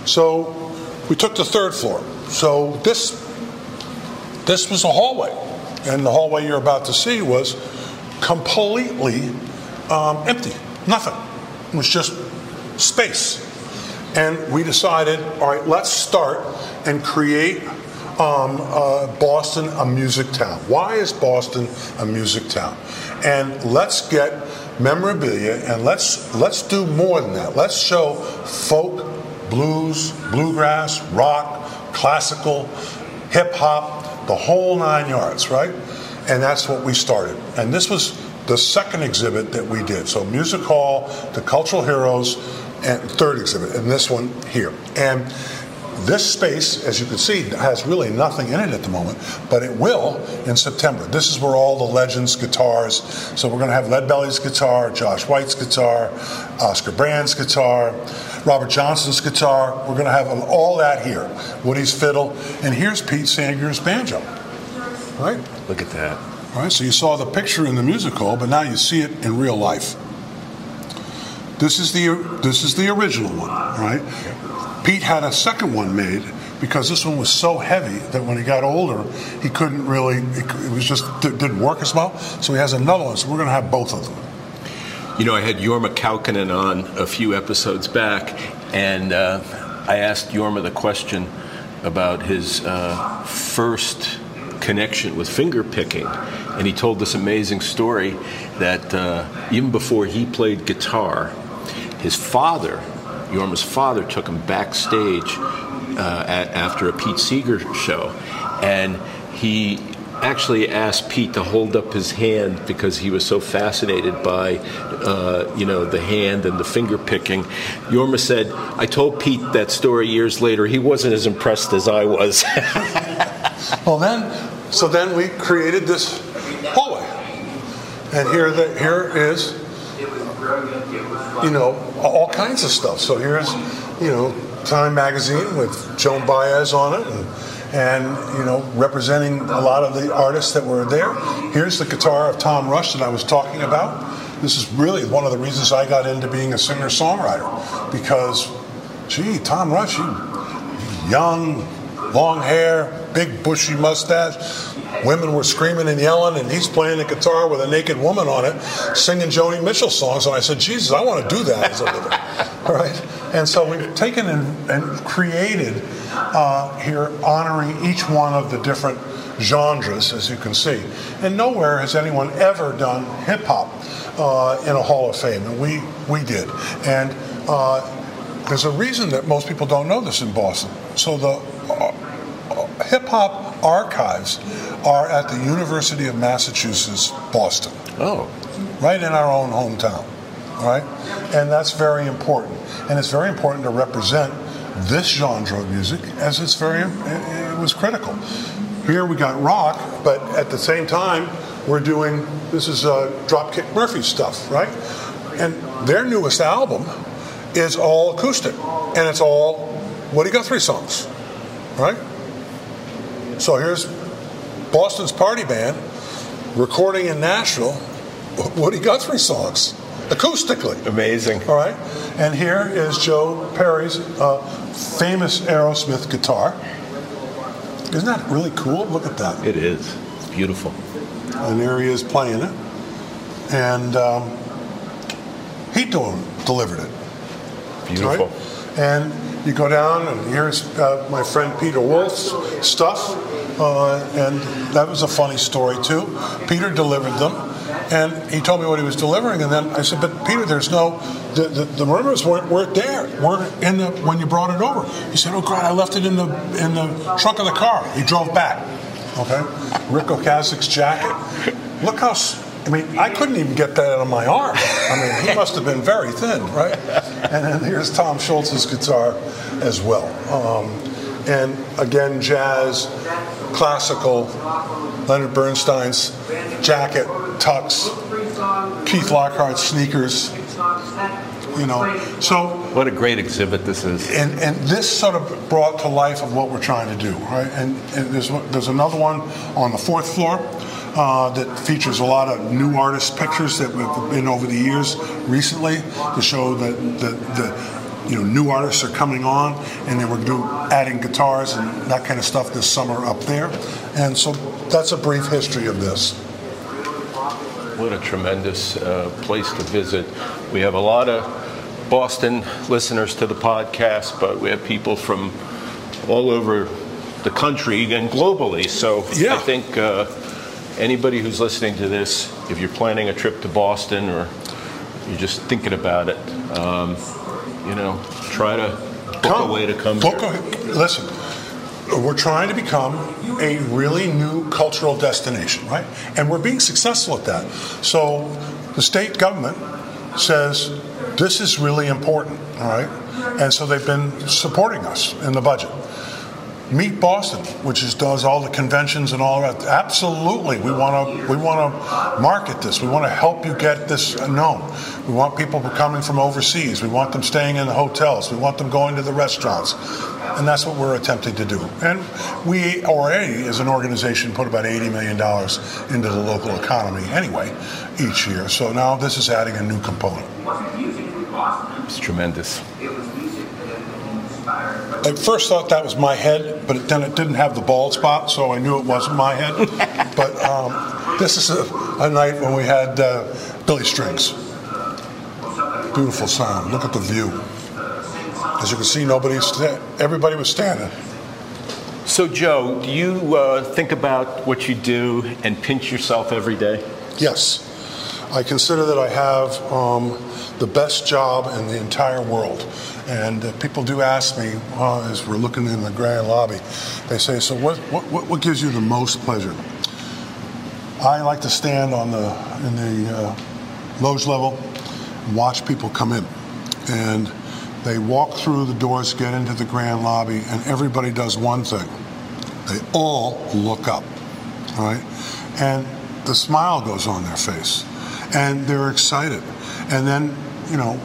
So 0.04 0.72
we 1.08 1.16
took 1.16 1.34
the 1.34 1.44
third 1.44 1.74
floor. 1.74 2.02
So 2.28 2.72
this, 2.84 3.12
this 4.44 4.70
was 4.70 4.84
a 4.84 4.88
hallway. 4.88 5.30
And 5.84 6.04
the 6.04 6.10
hallway 6.10 6.46
you're 6.46 6.58
about 6.58 6.84
to 6.86 6.92
see 6.92 7.22
was 7.22 7.54
completely 8.20 9.28
um, 9.90 10.28
empty. 10.28 10.52
Nothing. 10.86 11.14
It 11.72 11.76
was 11.76 11.88
just 11.88 12.12
space. 12.78 13.44
And 14.14 14.52
we 14.52 14.64
decided, 14.64 15.20
all 15.40 15.48
right, 15.48 15.66
let's 15.66 15.90
start 15.90 16.38
and 16.86 17.02
create 17.04 17.62
um, 18.18 18.58
uh, 18.60 19.06
Boston 19.18 19.68
a 19.68 19.86
music 19.86 20.30
town. 20.32 20.58
Why 20.60 20.94
is 20.94 21.12
Boston 21.12 21.68
a 21.98 22.06
music 22.06 22.48
town? 22.48 22.76
And 23.24 23.62
let's 23.64 24.08
get 24.08 24.32
memorabilia 24.80 25.56
and 25.66 25.84
let's 25.84 26.34
let's 26.34 26.62
do 26.62 26.86
more 26.86 27.20
than 27.20 27.32
that. 27.34 27.56
Let's 27.56 27.76
show 27.76 28.14
folk, 28.14 29.04
blues, 29.50 30.12
bluegrass, 30.30 31.02
rock, 31.12 31.68
classical, 31.92 32.66
hip 33.30 33.52
hop, 33.54 34.26
the 34.26 34.36
whole 34.36 34.76
nine 34.76 35.08
yards, 35.08 35.50
right? 35.50 35.70
And 36.28 36.42
that's 36.42 36.68
what 36.68 36.84
we 36.84 36.94
started. 36.94 37.36
And 37.56 37.72
this 37.72 37.88
was 37.88 38.18
the 38.46 38.58
second 38.58 39.02
exhibit 39.02 39.52
that 39.52 39.66
we 39.66 39.82
did. 39.82 40.08
So 40.08 40.24
Music 40.24 40.62
Hall, 40.62 41.08
the 41.34 41.42
Cultural 41.42 41.82
Heroes, 41.82 42.36
and 42.84 43.00
third 43.10 43.38
exhibit, 43.38 43.74
and 43.74 43.90
this 43.90 44.10
one 44.10 44.28
here. 44.50 44.72
And 44.96 45.26
this 46.06 46.32
space, 46.32 46.84
as 46.84 47.00
you 47.00 47.06
can 47.06 47.18
see, 47.18 47.42
has 47.42 47.84
really 47.84 48.10
nothing 48.10 48.48
in 48.48 48.60
it 48.60 48.70
at 48.70 48.82
the 48.82 48.88
moment, 48.88 49.18
but 49.50 49.62
it 49.62 49.76
will 49.76 50.16
in 50.46 50.56
September. 50.56 51.04
This 51.06 51.28
is 51.28 51.40
where 51.40 51.56
all 51.56 51.76
the 51.76 51.92
legends 51.92 52.36
guitars. 52.36 53.02
So 53.38 53.48
we're 53.48 53.58
going 53.58 53.68
to 53.68 53.74
have 53.74 53.88
Lead 53.88 54.06
Belly's 54.06 54.38
guitar, 54.38 54.90
Josh 54.90 55.28
White's 55.28 55.54
guitar, 55.54 56.10
Oscar 56.60 56.92
Brand's 56.92 57.34
guitar, 57.34 57.94
Robert 58.44 58.70
Johnson's 58.70 59.20
guitar. 59.20 59.76
We're 59.88 59.94
going 59.94 60.04
to 60.04 60.12
have 60.12 60.28
all 60.28 60.76
that 60.76 61.04
here. 61.04 61.28
Woody's 61.64 61.92
fiddle, 61.92 62.30
and 62.62 62.72
here's 62.72 63.02
Pete 63.02 63.26
Seeger's 63.26 63.80
banjo. 63.80 64.20
Right? 65.18 65.40
Look 65.68 65.82
at 65.82 65.90
that. 65.90 66.16
All 66.54 66.62
right, 66.62 66.72
so 66.72 66.84
you 66.84 66.92
saw 66.92 67.16
the 67.16 67.26
picture 67.26 67.66
in 67.66 67.74
the 67.74 67.82
music 67.82 68.14
hall, 68.14 68.36
but 68.36 68.48
now 68.48 68.62
you 68.62 68.76
see 68.76 69.00
it 69.00 69.24
in 69.24 69.36
real 69.36 69.56
life. 69.56 69.96
This 71.58 71.78
is 71.78 71.92
the 71.92 72.08
this 72.42 72.62
is 72.62 72.76
the 72.76 72.88
original 72.88 73.30
one, 73.30 73.50
right? 73.50 74.84
Pete 74.84 75.02
had 75.02 75.24
a 75.24 75.32
second 75.32 75.74
one 75.74 75.94
made 75.94 76.22
because 76.60 76.88
this 76.88 77.04
one 77.04 77.16
was 77.16 77.30
so 77.30 77.58
heavy 77.58 77.98
that 78.10 78.24
when 78.24 78.36
he 78.36 78.44
got 78.44 78.64
older, 78.64 79.02
he 79.42 79.48
couldn't 79.48 79.86
really. 79.86 80.18
It, 80.18 80.70
was 80.70 80.84
just 80.84 81.04
it 81.24 81.38
didn't 81.38 81.60
work 81.60 81.80
as 81.82 81.94
well. 81.94 82.16
So 82.18 82.52
he 82.52 82.58
has 82.58 82.72
another 82.72 83.04
one. 83.04 83.16
So 83.16 83.28
we're 83.28 83.36
going 83.36 83.48
to 83.48 83.52
have 83.52 83.70
both 83.70 83.92
of 83.92 84.04
them. 84.04 85.18
You 85.18 85.24
know, 85.24 85.34
I 85.34 85.40
had 85.40 85.56
Jorma 85.56 85.94
Kaukonen 85.94 86.56
on 86.56 86.84
a 86.96 87.06
few 87.06 87.36
episodes 87.36 87.88
back, 87.88 88.38
and 88.72 89.12
uh, 89.12 89.40
I 89.88 89.96
asked 89.96 90.28
Jorma 90.28 90.62
the 90.62 90.70
question 90.70 91.26
about 91.82 92.22
his 92.22 92.64
uh, 92.64 93.24
first 93.24 94.20
connection 94.60 95.16
with 95.16 95.28
finger 95.28 95.64
picking, 95.64 96.06
and 96.06 96.66
he 96.66 96.72
told 96.72 96.98
this 96.98 97.14
amazing 97.14 97.60
story 97.60 98.10
that 98.58 98.94
uh, 98.94 99.26
even 99.50 99.70
before 99.70 100.06
he 100.06 100.24
played 100.24 100.66
guitar, 100.66 101.32
his 102.00 102.14
father, 102.16 102.78
Jorma's 103.30 103.62
father, 103.62 104.04
took 104.04 104.28
him 104.28 104.40
backstage 104.46 105.36
uh, 105.36 106.24
at, 106.26 106.48
after 106.48 106.88
a 106.88 106.92
Pete 106.92 107.18
Seeger 107.18 107.74
show, 107.74 108.10
and 108.62 109.00
he 109.34 109.78
actually 110.22 110.68
asked 110.68 111.08
Pete 111.08 111.34
to 111.34 111.42
hold 111.42 111.76
up 111.76 111.92
his 111.92 112.12
hand 112.12 112.60
because 112.66 112.98
he 112.98 113.10
was 113.10 113.24
so 113.24 113.40
fascinated 113.40 114.22
by, 114.22 114.58
uh, 114.58 115.52
you 115.56 115.64
know, 115.64 115.84
the 115.84 116.00
hand 116.00 116.44
and 116.44 116.58
the 116.58 116.64
finger 116.64 116.98
picking. 116.98 117.44
Yorma 117.90 118.18
said, 118.18 118.50
"I 118.76 118.86
told 118.86 119.20
Pete 119.20 119.40
that 119.52 119.70
story 119.70 120.08
years 120.08 120.40
later. 120.40 120.66
He 120.66 120.78
wasn't 120.78 121.14
as 121.14 121.26
impressed 121.26 121.72
as 121.72 121.88
I 121.88 122.04
was." 122.04 122.44
well, 123.86 123.98
then, 123.98 124.32
so 124.72 124.88
then 124.88 125.16
we 125.16 125.28
created 125.28 125.86
this 125.86 126.20
hallway, 126.66 127.06
and 128.12 128.28
here, 128.30 128.50
the, 128.50 128.78
here 128.78 129.10
is, 129.14 129.52
you 131.42 131.50
know, 131.50 131.72
all 131.98 132.28
kinds 132.28 132.64
of 132.64 132.70
stuff. 132.70 133.00
So 133.00 133.16
here's, 133.16 133.52
you 134.00 134.10
know, 134.10 134.34
Time 134.64 134.94
magazine 134.94 135.56
with 135.56 135.98
Joan 135.98 136.26
Baez 136.26 136.74
on 136.74 137.00
it, 137.00 137.06
and, 137.06 137.26
and 137.74 138.38
you 138.38 138.44
know, 138.44 138.62
representing 138.74 139.40
a 139.40 139.60
lot 139.60 139.82
of 139.82 139.94
the 139.94 140.12
artists 140.12 140.52
that 140.52 140.64
were 140.64 140.84
there. 140.84 141.14
Here's 141.52 141.78
the 141.78 141.84
guitar 141.84 142.28
of 142.28 142.38
Tom 142.38 142.68
Rush 142.68 142.92
that 142.92 143.02
I 143.02 143.08
was 143.08 143.24
talking 143.24 143.62
about. 143.62 144.16
This 144.42 144.56
is 144.56 144.70
really 144.74 145.04
one 145.08 145.24
of 145.24 145.32
the 145.32 145.38
reasons 145.38 145.72
I 145.72 145.88
got 145.88 146.06
into 146.06 146.28
being 146.28 146.52
a 146.52 146.58
singer-songwriter 146.58 147.90
because, 147.92 148.50
gee, 149.08 149.38
Tom 149.38 149.72
Rush, 149.72 149.96
young, 151.10 151.66
long 152.18 152.42
hair, 152.42 152.92
big 153.14 153.44
bushy 153.44 153.74
mustache. 153.74 154.74
Women 155.04 155.32
were 155.34 155.44
screaming 155.44 155.86
and 155.88 156.00
yelling, 156.00 156.40
and 156.40 156.50
he's 156.50 156.66
playing 156.66 156.98
the 156.98 157.04
guitar 157.04 157.48
with 157.48 157.60
a 157.60 157.68
naked 157.68 157.96
woman 157.96 158.26
on 158.26 158.44
it, 158.44 158.60
singing 158.96 159.28
Joni 159.28 159.62
Mitchell 159.62 159.90
songs. 159.90 160.26
And 160.26 160.34
I 160.34 160.40
said, 160.40 160.58
Jesus, 160.58 160.90
I 160.90 161.04
want 161.04 161.28
to 161.28 161.36
do 161.36 161.44
that 161.44 161.70
as 161.70 161.80
a 161.80 161.84
living. 161.84 162.12
All 162.66 162.74
right? 162.82 163.04
And 163.32 163.48
so 163.48 163.68
we've 163.70 163.94
taken 163.94 164.26
and, 164.26 164.70
and 164.70 164.82
created 165.04 165.80
uh, 166.10 166.76
here, 166.80 167.12
honoring 167.24 167.84
each 167.84 168.02
one 168.08 168.32
of 168.32 168.50
the 168.50 168.60
different 168.62 168.98
genres, 169.38 170.12
as 170.12 170.28
you 170.28 170.36
can 170.36 170.54
see. 170.54 170.82
And 171.20 171.36
nowhere 171.36 171.78
has 171.78 171.94
anyone 171.94 172.32
ever 172.32 172.76
done 172.76 173.04
hip 173.26 173.44
hop 173.44 173.68
uh, 174.18 174.60
in 174.62 174.74
a 174.74 174.82
Hall 174.82 175.10
of 175.10 175.16
Fame, 175.16 175.42
and 175.42 175.60
we, 175.60 175.80
we 176.08 176.24
did. 176.24 176.48
And 176.84 177.14
uh, 177.48 177.80
there's 178.48 178.64
a 178.64 178.70
reason 178.70 179.10
that 179.10 179.28
most 179.28 179.46
people 179.46 179.66
don't 179.66 179.86
know 179.86 180.00
this 180.00 180.22
in 180.22 180.32
Boston. 180.32 180.70
So 180.96 181.16
the 181.16 181.28
uh, 181.72 181.92
hip 182.88 183.06
hop 183.06 183.62
archives 183.62 184.38
are 184.84 185.08
at 185.08 185.28
the 185.28 185.36
University 185.44 186.06
of 186.06 186.16
Massachusetts, 186.16 187.10
Boston. 187.32 187.72
Oh. 187.98 188.30
Right 188.80 189.02
in 189.02 189.12
our 189.12 189.30
own 189.30 189.50
hometown. 189.50 190.04
Right? 190.62 190.82
And 191.34 191.50
that's 191.50 191.72
very 191.72 192.06
important. 192.06 192.58
And 192.88 192.98
it's 192.98 193.10
very 193.10 193.28
important 193.28 193.64
to 193.64 193.70
represent 193.70 194.32
this 194.88 195.08
genre 195.08 195.60
of 195.60 195.70
music 195.70 196.00
as 196.16 196.40
it's 196.40 196.54
very, 196.54 196.80
it, 196.80 197.58
was 197.58 197.72
critical. 197.72 198.14
Here 198.86 199.04
we 199.04 199.16
got 199.16 199.40
rock, 199.42 199.80
but 200.04 200.20
at 200.36 200.50
the 200.50 200.58
same 200.58 200.86
time, 200.86 201.28
we're 201.66 201.80
doing, 201.80 202.24
this 202.50 202.68
is 202.68 202.86
uh, 202.86 203.10
Dropkick 203.26 203.72
Murphy 203.74 204.02
stuff, 204.02 204.50
right? 204.50 204.68
And 205.40 205.54
their 205.86 206.04
newest 206.04 206.40
album 206.40 206.86
is 207.54 207.76
all 207.76 208.16
acoustic, 208.16 208.54
and 208.96 209.08
it's 209.08 209.20
all 209.20 209.68
Woody 210.12 210.30
Guthrie 210.30 210.60
songs, 210.60 211.08
right? 211.76 211.96
So 213.38 213.56
here's 213.56 213.86
Boston's 214.72 215.12
Party 215.12 215.44
Band 215.44 215.76
recording 216.56 217.06
in 217.06 217.20
Nashville 217.20 217.80
Woody 218.56 218.80
Guthrie 218.80 219.18
songs 219.18 219.74
acoustically. 220.08 220.84
Amazing. 220.86 221.42
All 221.48 221.54
right. 221.54 221.76
And 222.18 222.34
here 222.34 222.68
is 222.68 222.98
Joe 222.98 223.48
Perry's 223.54 224.00
uh, 224.18 224.42
famous 224.98 225.40
Aerosmith 225.42 226.10
guitar. 226.10 226.54
Isn't 227.94 228.06
that 228.06 228.28
really 228.28 228.50
cool? 228.56 228.86
Look 228.86 229.06
at 229.06 229.16
that. 229.18 229.46
It 229.46 229.56
is. 229.56 229.96
It's 230.16 230.30
beautiful. 230.30 230.72
And 231.36 231.60
here 231.60 231.78
he 231.78 231.88
is 231.88 232.02
playing 232.02 232.40
it. 232.42 232.52
And 233.52 233.94
um, 233.94 234.36
he 235.74 235.84
del- 235.84 236.18
delivered 236.44 236.80
it. 236.80 236.90
Beautiful. 237.86 238.26
Right? 238.26 238.78
And 238.78 239.12
you 239.46 239.52
go 239.52 239.68
down, 239.68 240.06
and 240.08 240.30
here's 240.32 240.64
uh, 240.78 241.06
my 241.10 241.22
friend 241.22 241.58
Peter 241.58 241.80
Wolf's 241.80 242.32
stuff. 242.66 243.16
Uh, 243.60 243.98
and 244.14 244.40
that 244.72 244.88
was 244.88 245.02
a 245.02 245.08
funny 245.08 245.36
story, 245.36 245.82
too. 245.82 246.16
Peter 246.48 246.70
delivered 246.70 247.18
them. 247.18 247.34
And 247.90 248.30
he 248.30 248.40
told 248.40 248.60
me 248.60 248.66
what 248.66 248.78
he 248.78 248.84
was 248.84 248.96
delivering, 248.96 249.42
and 249.42 249.50
then 249.50 249.70
I 249.70 249.82
said, 249.82 250.00
"But 250.00 250.26
Peter, 250.26 250.44
there's 250.44 250.70
no 250.70 250.98
the 251.34 251.48
the, 251.48 251.64
the 251.64 251.84
weren't, 251.86 252.50
weren't 252.50 252.74
there, 252.74 253.04
weren't 253.22 253.62
in 253.62 253.78
the 253.78 253.86
when 254.06 254.18
you 254.18 254.26
brought 254.26 254.50
it 254.50 254.60
over." 254.60 254.86
He 255.10 255.16
said, 255.16 255.32
"Oh 255.34 255.40
God, 255.40 255.64
I 255.64 255.72
left 255.72 255.96
it 255.96 256.04
in 256.04 256.16
the 256.16 256.24
in 256.62 256.74
the 256.74 257.16
trunk 257.18 257.38
of 257.38 257.46
the 257.46 257.52
car." 257.52 257.86
He 257.94 258.02
drove 258.02 258.34
back. 258.34 258.62
Okay, 259.18 259.40
Ric 259.90 260.06
Ocasek's 260.06 260.68
jacket. 260.68 261.14
Look 261.82 261.98
how. 261.98 262.14
I 262.68 262.70
mean, 262.70 262.98
I 262.98 263.08
couldn't 263.08 263.36
even 263.36 263.54
get 263.54 263.74
that 263.76 263.86
out 263.86 264.00
of 264.00 264.08
my 264.10 264.26
arm. 264.26 264.54
I 264.54 265.00
mean, 265.00 265.28
he 265.28 265.34
must 265.34 265.54
have 265.54 265.64
been 265.64 265.80
very 265.80 266.12
thin, 266.12 266.42
right? 266.52 266.76
And 267.30 267.42
then 267.44 267.64
here's 267.64 267.90
Tom 267.90 268.18
Scholz's 268.18 268.66
guitar 268.66 269.16
as 269.62 269.80
well. 269.80 270.04
Um, 270.30 270.66
and 271.26 271.56
again, 271.78 272.20
jazz, 272.20 272.86
classical, 273.54 274.24
Leonard 275.08 275.32
Bernstein's 275.32 276.10
jacket, 276.62 277.06
tux, 277.40 277.88
Keith 278.86 279.10
Lockhart's 279.10 279.62
sneakers. 279.62 280.34
You 281.58 281.66
know, 281.66 281.98
so 282.20 282.48
What 282.74 282.86
a 282.86 282.90
great 282.90 283.18
exhibit 283.18 283.64
this 283.64 283.82
is. 283.84 284.08
and 284.10 284.38
and 284.38 284.54
this 284.68 284.88
sort 284.88 285.14
of 285.16 285.48
brought 285.48 285.80
to 285.80 285.88
life 285.88 286.22
of 286.22 286.32
what 286.34 286.50
we're 286.50 286.60
trying 286.60 286.96
to 286.96 287.02
do, 287.02 287.12
right? 287.24 287.48
And, 287.54 287.74
and 287.96 288.14
there's 288.14 288.28
there's 288.52 288.68
another 288.68 288.98
one 288.98 289.22
on 289.56 289.72
the 289.72 289.78
fourth 289.78 290.14
floor 290.14 290.38
uh, 290.96 291.30
that 291.30 291.58
features 291.58 292.00
a 292.00 292.04
lot 292.04 292.28
of 292.28 292.52
new 292.52 292.76
artist 292.76 293.16
pictures 293.16 293.58
that 293.58 293.70
have 293.70 294.10
been 294.10 294.26
over 294.28 294.46
the 294.46 294.56
years 294.56 294.96
recently 295.26 295.76
to 296.14 296.22
show 296.22 296.54
that 296.54 296.72
the, 296.98 297.10
the 297.10 297.78
you 298.08 298.16
know 298.16 298.24
new 298.24 298.50
artists 298.50 298.82
are 298.84 298.94
coming 298.94 299.24
on, 299.24 299.52
and 299.86 300.00
they 300.00 300.04
were 300.04 300.22
do, 300.24 300.42
adding 300.70 300.98
guitars 301.00 301.54
and 301.54 301.68
that 301.90 302.04
kind 302.04 302.18
of 302.18 302.24
stuff 302.24 302.52
this 302.52 302.70
summer 302.70 303.04
up 303.04 303.20
there. 303.20 303.50
And 303.96 304.16
so 304.16 304.32
that's 304.70 304.92
a 304.92 304.96
brief 304.96 305.26
history 305.26 305.66
of 305.66 305.80
this. 305.80 306.14
What 307.78 307.92
a 307.92 308.00
tremendous 308.00 308.76
uh, 308.76 309.10
place 309.22 309.52
to 309.52 309.62
visit. 309.64 310.06
We 310.52 310.60
have 310.60 310.74
a 310.74 310.80
lot 310.80 311.08
of 311.08 311.22
Boston 311.90 312.42
listeners 312.68 313.14
to 313.16 313.26
the 313.26 313.34
podcast, 313.34 314.18
but 314.20 314.40
we 314.40 314.50
have 314.50 314.64
people 314.64 314.96
from 314.96 315.32
all 316.08 316.30
over 316.30 316.68
the 317.22 317.30
country 317.30 317.92
and 317.94 318.08
globally. 318.08 318.68
So 318.68 319.04
Yeah. 319.14 319.34
I 319.34 319.38
think 319.38 319.76
uh, 319.76 320.06
anybody 320.78 321.20
who's 321.20 321.40
listening 321.40 321.76
to 321.76 321.88
this, 321.88 322.32
if 322.50 322.58
you're 322.58 322.68
planning 322.70 323.08
a 323.08 323.12
trip 323.12 323.42
to 323.42 323.48
Boston 323.48 324.08
or 324.08 324.28
you're 325.08 325.18
just 325.18 325.42
thinking 325.42 325.72
about 325.72 326.08
it, 326.08 326.16
um, 326.56 326.96
you 327.66 327.74
know, 327.74 328.00
try 328.30 328.56
to 328.56 328.76
book 329.22 329.48
a 329.48 329.52
way 329.52 329.66
to 329.66 329.74
come 329.74 329.98
Book 329.98 330.20
here. 330.20 330.30
a- 330.30 330.74
listen, 330.74 331.06
we're 332.02 332.16
trying 332.16 332.48
to 332.48 332.54
become 332.54 332.94
a 333.40 333.58
really 333.70 334.12
new 334.12 334.48
cultural 334.50 334.96
destination, 334.96 335.66
right? 335.68 335.84
And 336.16 336.30
we're 336.30 336.38
being 336.38 336.60
successful 336.60 337.18
at 337.18 337.24
that. 337.24 337.50
So 337.82 338.28
the 338.74 338.82
state 338.82 339.18
government 339.18 339.56
says 340.18 340.70
this 341.16 341.40
is 341.40 341.58
really 341.58 341.86
important, 341.88 342.38
all 342.60 342.68
right? 342.68 342.88
And 343.40 343.52
so 343.52 343.66
they've 343.66 343.84
been 343.84 344.28
supporting 344.28 344.84
us 344.86 345.14
in 345.22 345.32
the 345.32 345.40
budget. 345.40 345.70
Meet 346.70 347.00
Boston, 347.00 347.42
which 347.64 347.82
is, 347.82 347.94
does 347.94 348.24
all 348.24 348.42
the 348.42 348.50
conventions 348.50 349.12
and 349.12 349.22
all 349.22 349.40
that. 349.40 349.64
Absolutely, 349.64 350.60
we 350.60 350.70
want 350.70 351.18
to 351.18 351.26
we 351.26 351.36
want 351.36 351.72
to 351.72 352.20
market 352.20 352.60
this. 352.60 352.82
We 352.82 352.88
want 352.88 353.06
to 353.06 353.08
help 353.08 353.46
you 353.46 353.54
get 353.54 353.88
this 353.88 354.16
known. 354.28 354.60
We 355.06 355.14
want 355.14 355.36
people 355.38 355.60
coming 355.60 356.02
from 356.02 356.18
overseas. 356.18 356.82
We 356.82 356.88
want 356.88 357.12
them 357.12 357.22
staying 357.22 357.56
in 357.56 357.66
the 357.66 357.72
hotels. 357.72 358.30
We 358.30 358.36
want 358.36 358.58
them 358.58 358.68
going 358.68 358.96
to 358.96 359.02
the 359.02 359.14
restaurants, 359.14 359.72
and 360.36 360.46
that's 360.46 360.66
what 360.66 360.76
we're 360.76 360.96
attempting 360.96 361.34
to 361.36 361.46
do. 361.46 361.58
And 361.82 362.00
we 362.44 362.84
already, 362.84 363.44
as 363.44 363.60
an 363.60 363.68
organization, 363.68 364.32
put 364.32 364.46
about 364.46 364.66
eighty 364.66 364.90
million 364.90 365.16
dollars 365.16 365.58
into 365.90 366.10
the 366.10 366.20
local 366.20 366.54
economy 366.54 367.08
anyway 367.10 367.50
each 367.98 368.26
year. 368.28 368.48
So 368.50 368.72
now 368.74 368.94
this 368.94 369.16
is 369.16 369.30
adding 369.30 369.56
a 369.56 369.62
new 369.62 369.80
component. 369.80 370.26
It's 371.84 371.98
tremendous. 371.98 372.60
I 375.04 375.12
first 375.12 375.48
thought 375.48 375.68
that 375.68 375.84
was 375.84 375.96
my 375.96 376.14
head, 376.14 376.66
but 376.66 376.88
then 376.88 377.02
it 377.02 377.14
didn't 377.14 377.34
have 377.34 377.54
the 377.54 377.60
bald 377.60 377.94
spot, 377.94 378.30
so 378.30 378.52
I 378.52 378.58
knew 378.58 378.78
it 378.78 378.84
wasn't 378.84 379.16
my 379.16 379.34
head. 379.34 379.56
but 380.16 380.42
um, 380.44 381.18
this 381.18 381.36
is 381.36 381.50
a, 381.50 381.62
a 382.00 382.10
night 382.10 382.40
when 382.40 382.54
we 382.54 382.64
had 382.64 382.98
uh, 382.98 383.32
Billy 383.66 383.84
Strings. 383.84 384.32
Beautiful 385.94 386.26
sound. 386.26 386.72
Look 386.72 386.84
at 386.84 386.92
the 386.92 387.00
view. 387.00 387.40
As 388.60 388.70
you 388.70 388.76
can 388.76 388.84
see, 388.84 389.04
nobody's 389.04 389.46
sta- 389.46 389.80
everybody 389.98 390.36
was 390.36 390.50
standing. 390.50 390.90
So, 392.06 392.26
Joe, 392.26 392.80
do 392.82 392.90
you 392.90 393.36
uh, 393.36 393.62
think 393.62 393.92
about 393.92 394.46
what 394.46 394.68
you 394.68 394.74
do 394.74 395.36
and 395.44 395.60
pinch 395.62 395.92
yourself 395.92 396.32
every 396.32 396.56
day? 396.56 396.82
Yes, 397.18 397.64
I 398.32 398.42
consider 398.42 398.84
that 398.86 398.98
I 398.98 399.08
have 399.08 399.72
um, 399.72 400.18
the 400.58 400.66
best 400.66 401.06
job 401.06 401.46
in 401.58 401.68
the 401.68 401.78
entire 401.78 402.22
world. 402.22 402.66
And 403.08 403.42
uh, 403.42 403.52
people 403.52 403.82
do 403.84 404.02
ask 404.02 404.38
me 404.38 404.52
uh, 404.74 405.10
as 405.10 405.26
we're 405.26 405.38
looking 405.38 405.66
in 405.66 405.82
the 405.82 405.90
grand 405.90 406.28
lobby, 406.28 406.58
they 407.08 407.16
say, 407.18 407.40
"So 407.40 407.54
what, 407.54 407.78
what, 407.90 408.04
what- 408.12 408.26
what 408.28 408.42
gives 408.42 408.62
you 408.62 408.70
the 408.70 408.80
most 408.82 409.18
pleasure?" 409.20 409.54
I 411.00 411.22
like 411.22 411.40
to 411.42 411.50
stand 411.50 411.94
on 411.94 412.10
the 412.10 412.26
in 412.66 412.76
the 412.76 413.16
uh, 413.16 413.36
loge 414.02 414.26
level 414.26 414.58
and 415.26 415.34
watch 415.36 415.64
people 415.64 415.88
come 415.88 416.12
in, 416.12 416.24
and 416.90 417.32
they 417.84 417.98
walk 417.98 418.34
through 418.34 418.66
the 418.66 418.74
doors, 418.74 419.14
get 419.14 419.32
into 419.32 419.54
the 419.54 419.64
grand 419.64 420.02
lobby, 420.02 420.42
and 420.48 420.62
everybody 420.66 421.10
does 421.10 421.38
one 421.38 421.64
thing: 421.64 421.88
they 422.66 422.78
all 422.92 423.40
look 423.54 423.88
up, 423.88 424.04
right? 424.78 425.02
and 425.60 425.86
the 426.26 426.34
smile 426.34 426.82
goes 426.82 427.06
on 427.06 427.22
their 427.24 427.36
face, 427.36 427.84
and 428.34 428.66
they're 428.66 428.90
excited, 428.90 429.42
and 429.90 430.06
then 430.06 430.36
you 430.70 430.76
know, 430.76 431.00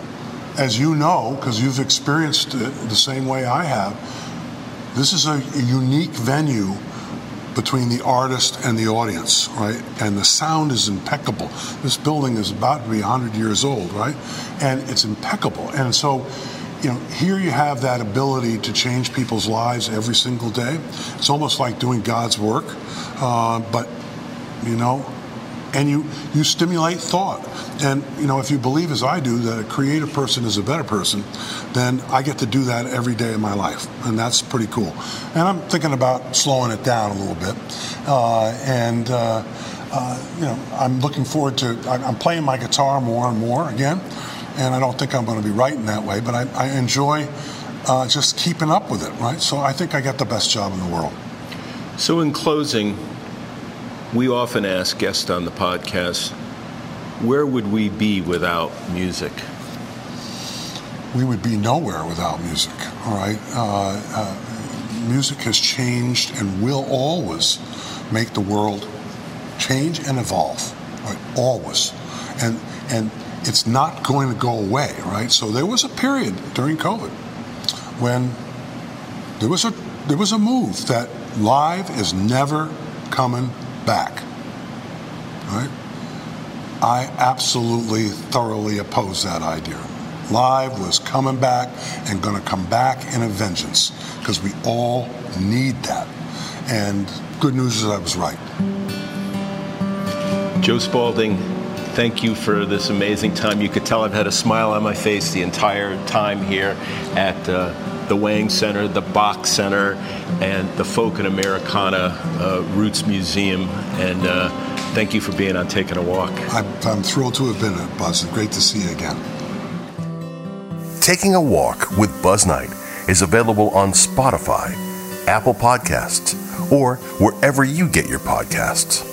as 0.57 0.79
you 0.79 0.95
know, 0.95 1.35
because 1.39 1.61
you've 1.61 1.79
experienced 1.79 2.53
it 2.53 2.71
the 2.89 2.95
same 2.95 3.25
way 3.25 3.45
I 3.45 3.63
have, 3.63 3.93
this 4.95 5.13
is 5.13 5.25
a, 5.25 5.33
a 5.33 5.61
unique 5.61 6.11
venue 6.11 6.73
between 7.55 7.89
the 7.89 8.03
artist 8.03 8.63
and 8.65 8.77
the 8.77 8.87
audience, 8.87 9.47
right? 9.49 9.81
And 10.01 10.17
the 10.17 10.25
sound 10.25 10.71
is 10.71 10.87
impeccable. 10.87 11.47
This 11.81 11.97
building 11.97 12.37
is 12.37 12.51
about 12.51 12.83
to 12.83 12.89
be 12.89 13.01
100 13.01 13.35
years 13.35 13.63
old, 13.63 13.91
right? 13.93 14.15
And 14.61 14.81
it's 14.89 15.03
impeccable. 15.03 15.69
And 15.71 15.93
so, 15.93 16.25
you 16.81 16.91
know, 16.91 16.99
here 17.15 17.37
you 17.37 17.51
have 17.51 17.81
that 17.81 18.01
ability 18.01 18.57
to 18.59 18.73
change 18.73 19.13
people's 19.13 19.47
lives 19.47 19.89
every 19.89 20.15
single 20.15 20.49
day. 20.49 20.79
It's 21.15 21.29
almost 21.29 21.59
like 21.59 21.79
doing 21.79 22.01
God's 22.01 22.39
work, 22.39 22.65
uh, 23.17 23.59
but, 23.71 23.87
you 24.63 24.75
know, 24.75 25.05
and 25.73 25.89
you, 25.89 26.05
you 26.33 26.43
stimulate 26.43 26.97
thought. 26.97 27.45
And, 27.81 28.03
you 28.19 28.27
know, 28.27 28.39
if 28.39 28.51
you 28.51 28.57
believe 28.57 28.91
as 28.91 29.03
I 29.03 29.19
do 29.19 29.37
that 29.39 29.59
a 29.59 29.63
creative 29.63 30.13
person 30.13 30.45
is 30.45 30.57
a 30.57 30.63
better 30.63 30.83
person, 30.83 31.23
then 31.73 32.01
I 32.09 32.21
get 32.21 32.39
to 32.39 32.45
do 32.45 32.63
that 32.65 32.85
every 32.85 33.15
day 33.15 33.33
of 33.33 33.39
my 33.39 33.53
life. 33.53 33.87
And 34.05 34.17
that's 34.17 34.41
pretty 34.41 34.67
cool. 34.67 34.93
And 35.33 35.41
I'm 35.41 35.59
thinking 35.69 35.93
about 35.93 36.35
slowing 36.35 36.71
it 36.71 36.83
down 36.83 37.11
a 37.11 37.19
little 37.19 37.35
bit. 37.35 37.55
Uh, 38.07 38.47
and, 38.65 39.09
uh, 39.09 39.43
uh, 39.91 40.33
you 40.35 40.41
know, 40.41 40.59
I'm 40.73 40.99
looking 40.99 41.25
forward 41.25 41.57
to, 41.59 41.77
I'm 41.87 42.15
playing 42.15 42.43
my 42.43 42.57
guitar 42.57 43.01
more 43.01 43.27
and 43.27 43.39
more 43.39 43.69
again. 43.69 43.99
And 44.55 44.75
I 44.75 44.79
don't 44.79 44.97
think 44.97 45.15
I'm 45.15 45.25
going 45.25 45.41
to 45.41 45.47
be 45.47 45.53
writing 45.53 45.87
that 45.87 46.03
way, 46.03 46.19
but 46.19 46.35
I, 46.35 46.47
I 46.53 46.77
enjoy 46.77 47.27
uh, 47.87 48.07
just 48.07 48.37
keeping 48.37 48.69
up 48.69 48.89
with 48.89 49.05
it, 49.05 49.11
right? 49.19 49.41
So 49.41 49.57
I 49.57 49.73
think 49.73 49.95
I 49.95 50.01
got 50.01 50.17
the 50.17 50.25
best 50.25 50.51
job 50.51 50.73
in 50.73 50.79
the 50.79 50.93
world. 50.93 51.13
So, 51.97 52.21
in 52.21 52.33
closing, 52.33 52.97
we 54.13 54.29
often 54.29 54.63
ask 54.63 54.99
guests 54.99 55.29
on 55.31 55.43
the 55.43 55.51
podcast, 55.51 56.31
where 57.21 57.45
would 57.45 57.71
we 57.71 57.89
be 57.89 58.21
without 58.21 58.71
music? 58.91 59.31
We 61.15 61.23
would 61.23 61.41
be 61.41 61.57
nowhere 61.57 62.05
without 62.05 62.39
music, 62.41 62.73
all 63.07 63.15
right? 63.15 63.39
Uh, 63.55 64.01
uh, 64.13 65.07
music 65.07 65.39
has 65.39 65.59
changed 65.59 66.35
and 66.35 66.61
will 66.61 66.85
always 66.89 67.59
make 68.11 68.33
the 68.33 68.41
world 68.41 68.87
change 69.57 69.99
and 70.07 70.19
evolve, 70.19 70.61
right? 71.05 71.17
Always. 71.35 71.91
And, 72.41 72.59
and 72.89 73.09
it's 73.41 73.65
not 73.65 74.03
going 74.03 74.31
to 74.31 74.39
go 74.39 74.59
away, 74.59 74.95
right? 75.05 75.31
So 75.31 75.49
there 75.49 75.65
was 75.65 75.83
a 75.83 75.89
period 75.89 76.35
during 76.53 76.77
COVID 76.77 77.09
when 77.99 78.31
there 79.39 79.49
was 79.49 79.65
a, 79.65 79.71
there 80.07 80.17
was 80.17 80.31
a 80.31 80.37
move 80.37 80.85
that 80.87 81.09
live 81.39 81.89
is 81.99 82.13
never 82.13 82.71
coming 83.09 83.49
back, 83.85 84.21
right? 85.47 85.69
I 86.81 87.09
absolutely 87.17 88.09
thoroughly 88.09 88.79
oppose 88.79 89.23
that 89.23 89.41
idea. 89.41 89.79
Live 90.31 90.79
was 90.79 90.99
coming 90.99 91.39
back 91.39 91.69
and 92.09 92.21
going 92.21 92.41
to 92.41 92.47
come 92.47 92.65
back 92.69 93.13
in 93.13 93.23
a 93.23 93.27
vengeance 93.27 93.91
because 94.19 94.41
we 94.41 94.51
all 94.65 95.07
need 95.39 95.75
that. 95.83 96.07
And 96.69 97.09
good 97.39 97.53
news 97.53 97.77
is 97.77 97.85
I 97.85 97.97
was 97.97 98.15
right. 98.15 98.37
Joe 100.61 100.79
Spaulding, 100.79 101.37
thank 101.95 102.23
you 102.23 102.35
for 102.35 102.65
this 102.65 102.89
amazing 102.89 103.33
time. 103.33 103.61
You 103.61 103.69
could 103.69 103.85
tell 103.85 104.03
I've 104.03 104.13
had 104.13 104.27
a 104.27 104.31
smile 104.31 104.71
on 104.71 104.81
my 104.81 104.93
face 104.93 105.31
the 105.31 105.41
entire 105.41 106.03
time 106.07 106.41
here 106.43 106.77
at 107.15 107.49
uh, 107.49 107.73
the 108.07 108.15
Wang 108.15 108.49
Center, 108.49 108.87
the 108.87 109.01
Boch 109.01 109.45
Center, 109.45 109.93
and 110.41 110.69
the 110.77 110.85
Folk 110.85 111.19
and 111.19 111.27
Americana 111.27 112.17
uh, 112.39 112.63
Roots 112.73 113.05
Museum. 113.05 113.63
And 113.99 114.25
uh, 114.25 114.49
thank 114.93 115.13
you 115.13 115.21
for 115.21 115.35
being 115.37 115.55
on 115.55 115.67
Taking 115.67 115.97
a 115.97 116.01
Walk. 116.01 116.31
I'm, 116.53 116.65
I'm 116.83 117.03
thrilled 117.03 117.35
to 117.35 117.51
have 117.51 117.61
been 117.61 117.73
it, 117.73 117.97
Buzz. 117.97 118.25
Great 118.25 118.51
to 118.53 118.61
see 118.61 118.81
you 118.81 118.91
again. 118.91 119.17
Taking 121.01 121.35
a 121.35 121.41
Walk 121.41 121.97
with 121.97 122.21
Buzz 122.23 122.45
Knight 122.45 122.69
is 123.09 123.21
available 123.21 123.69
on 123.71 123.91
Spotify, 123.91 124.73
Apple 125.27 125.53
Podcasts, 125.53 126.71
or 126.71 126.95
wherever 127.19 127.63
you 127.63 127.89
get 127.89 128.07
your 128.07 128.19
podcasts. 128.19 129.12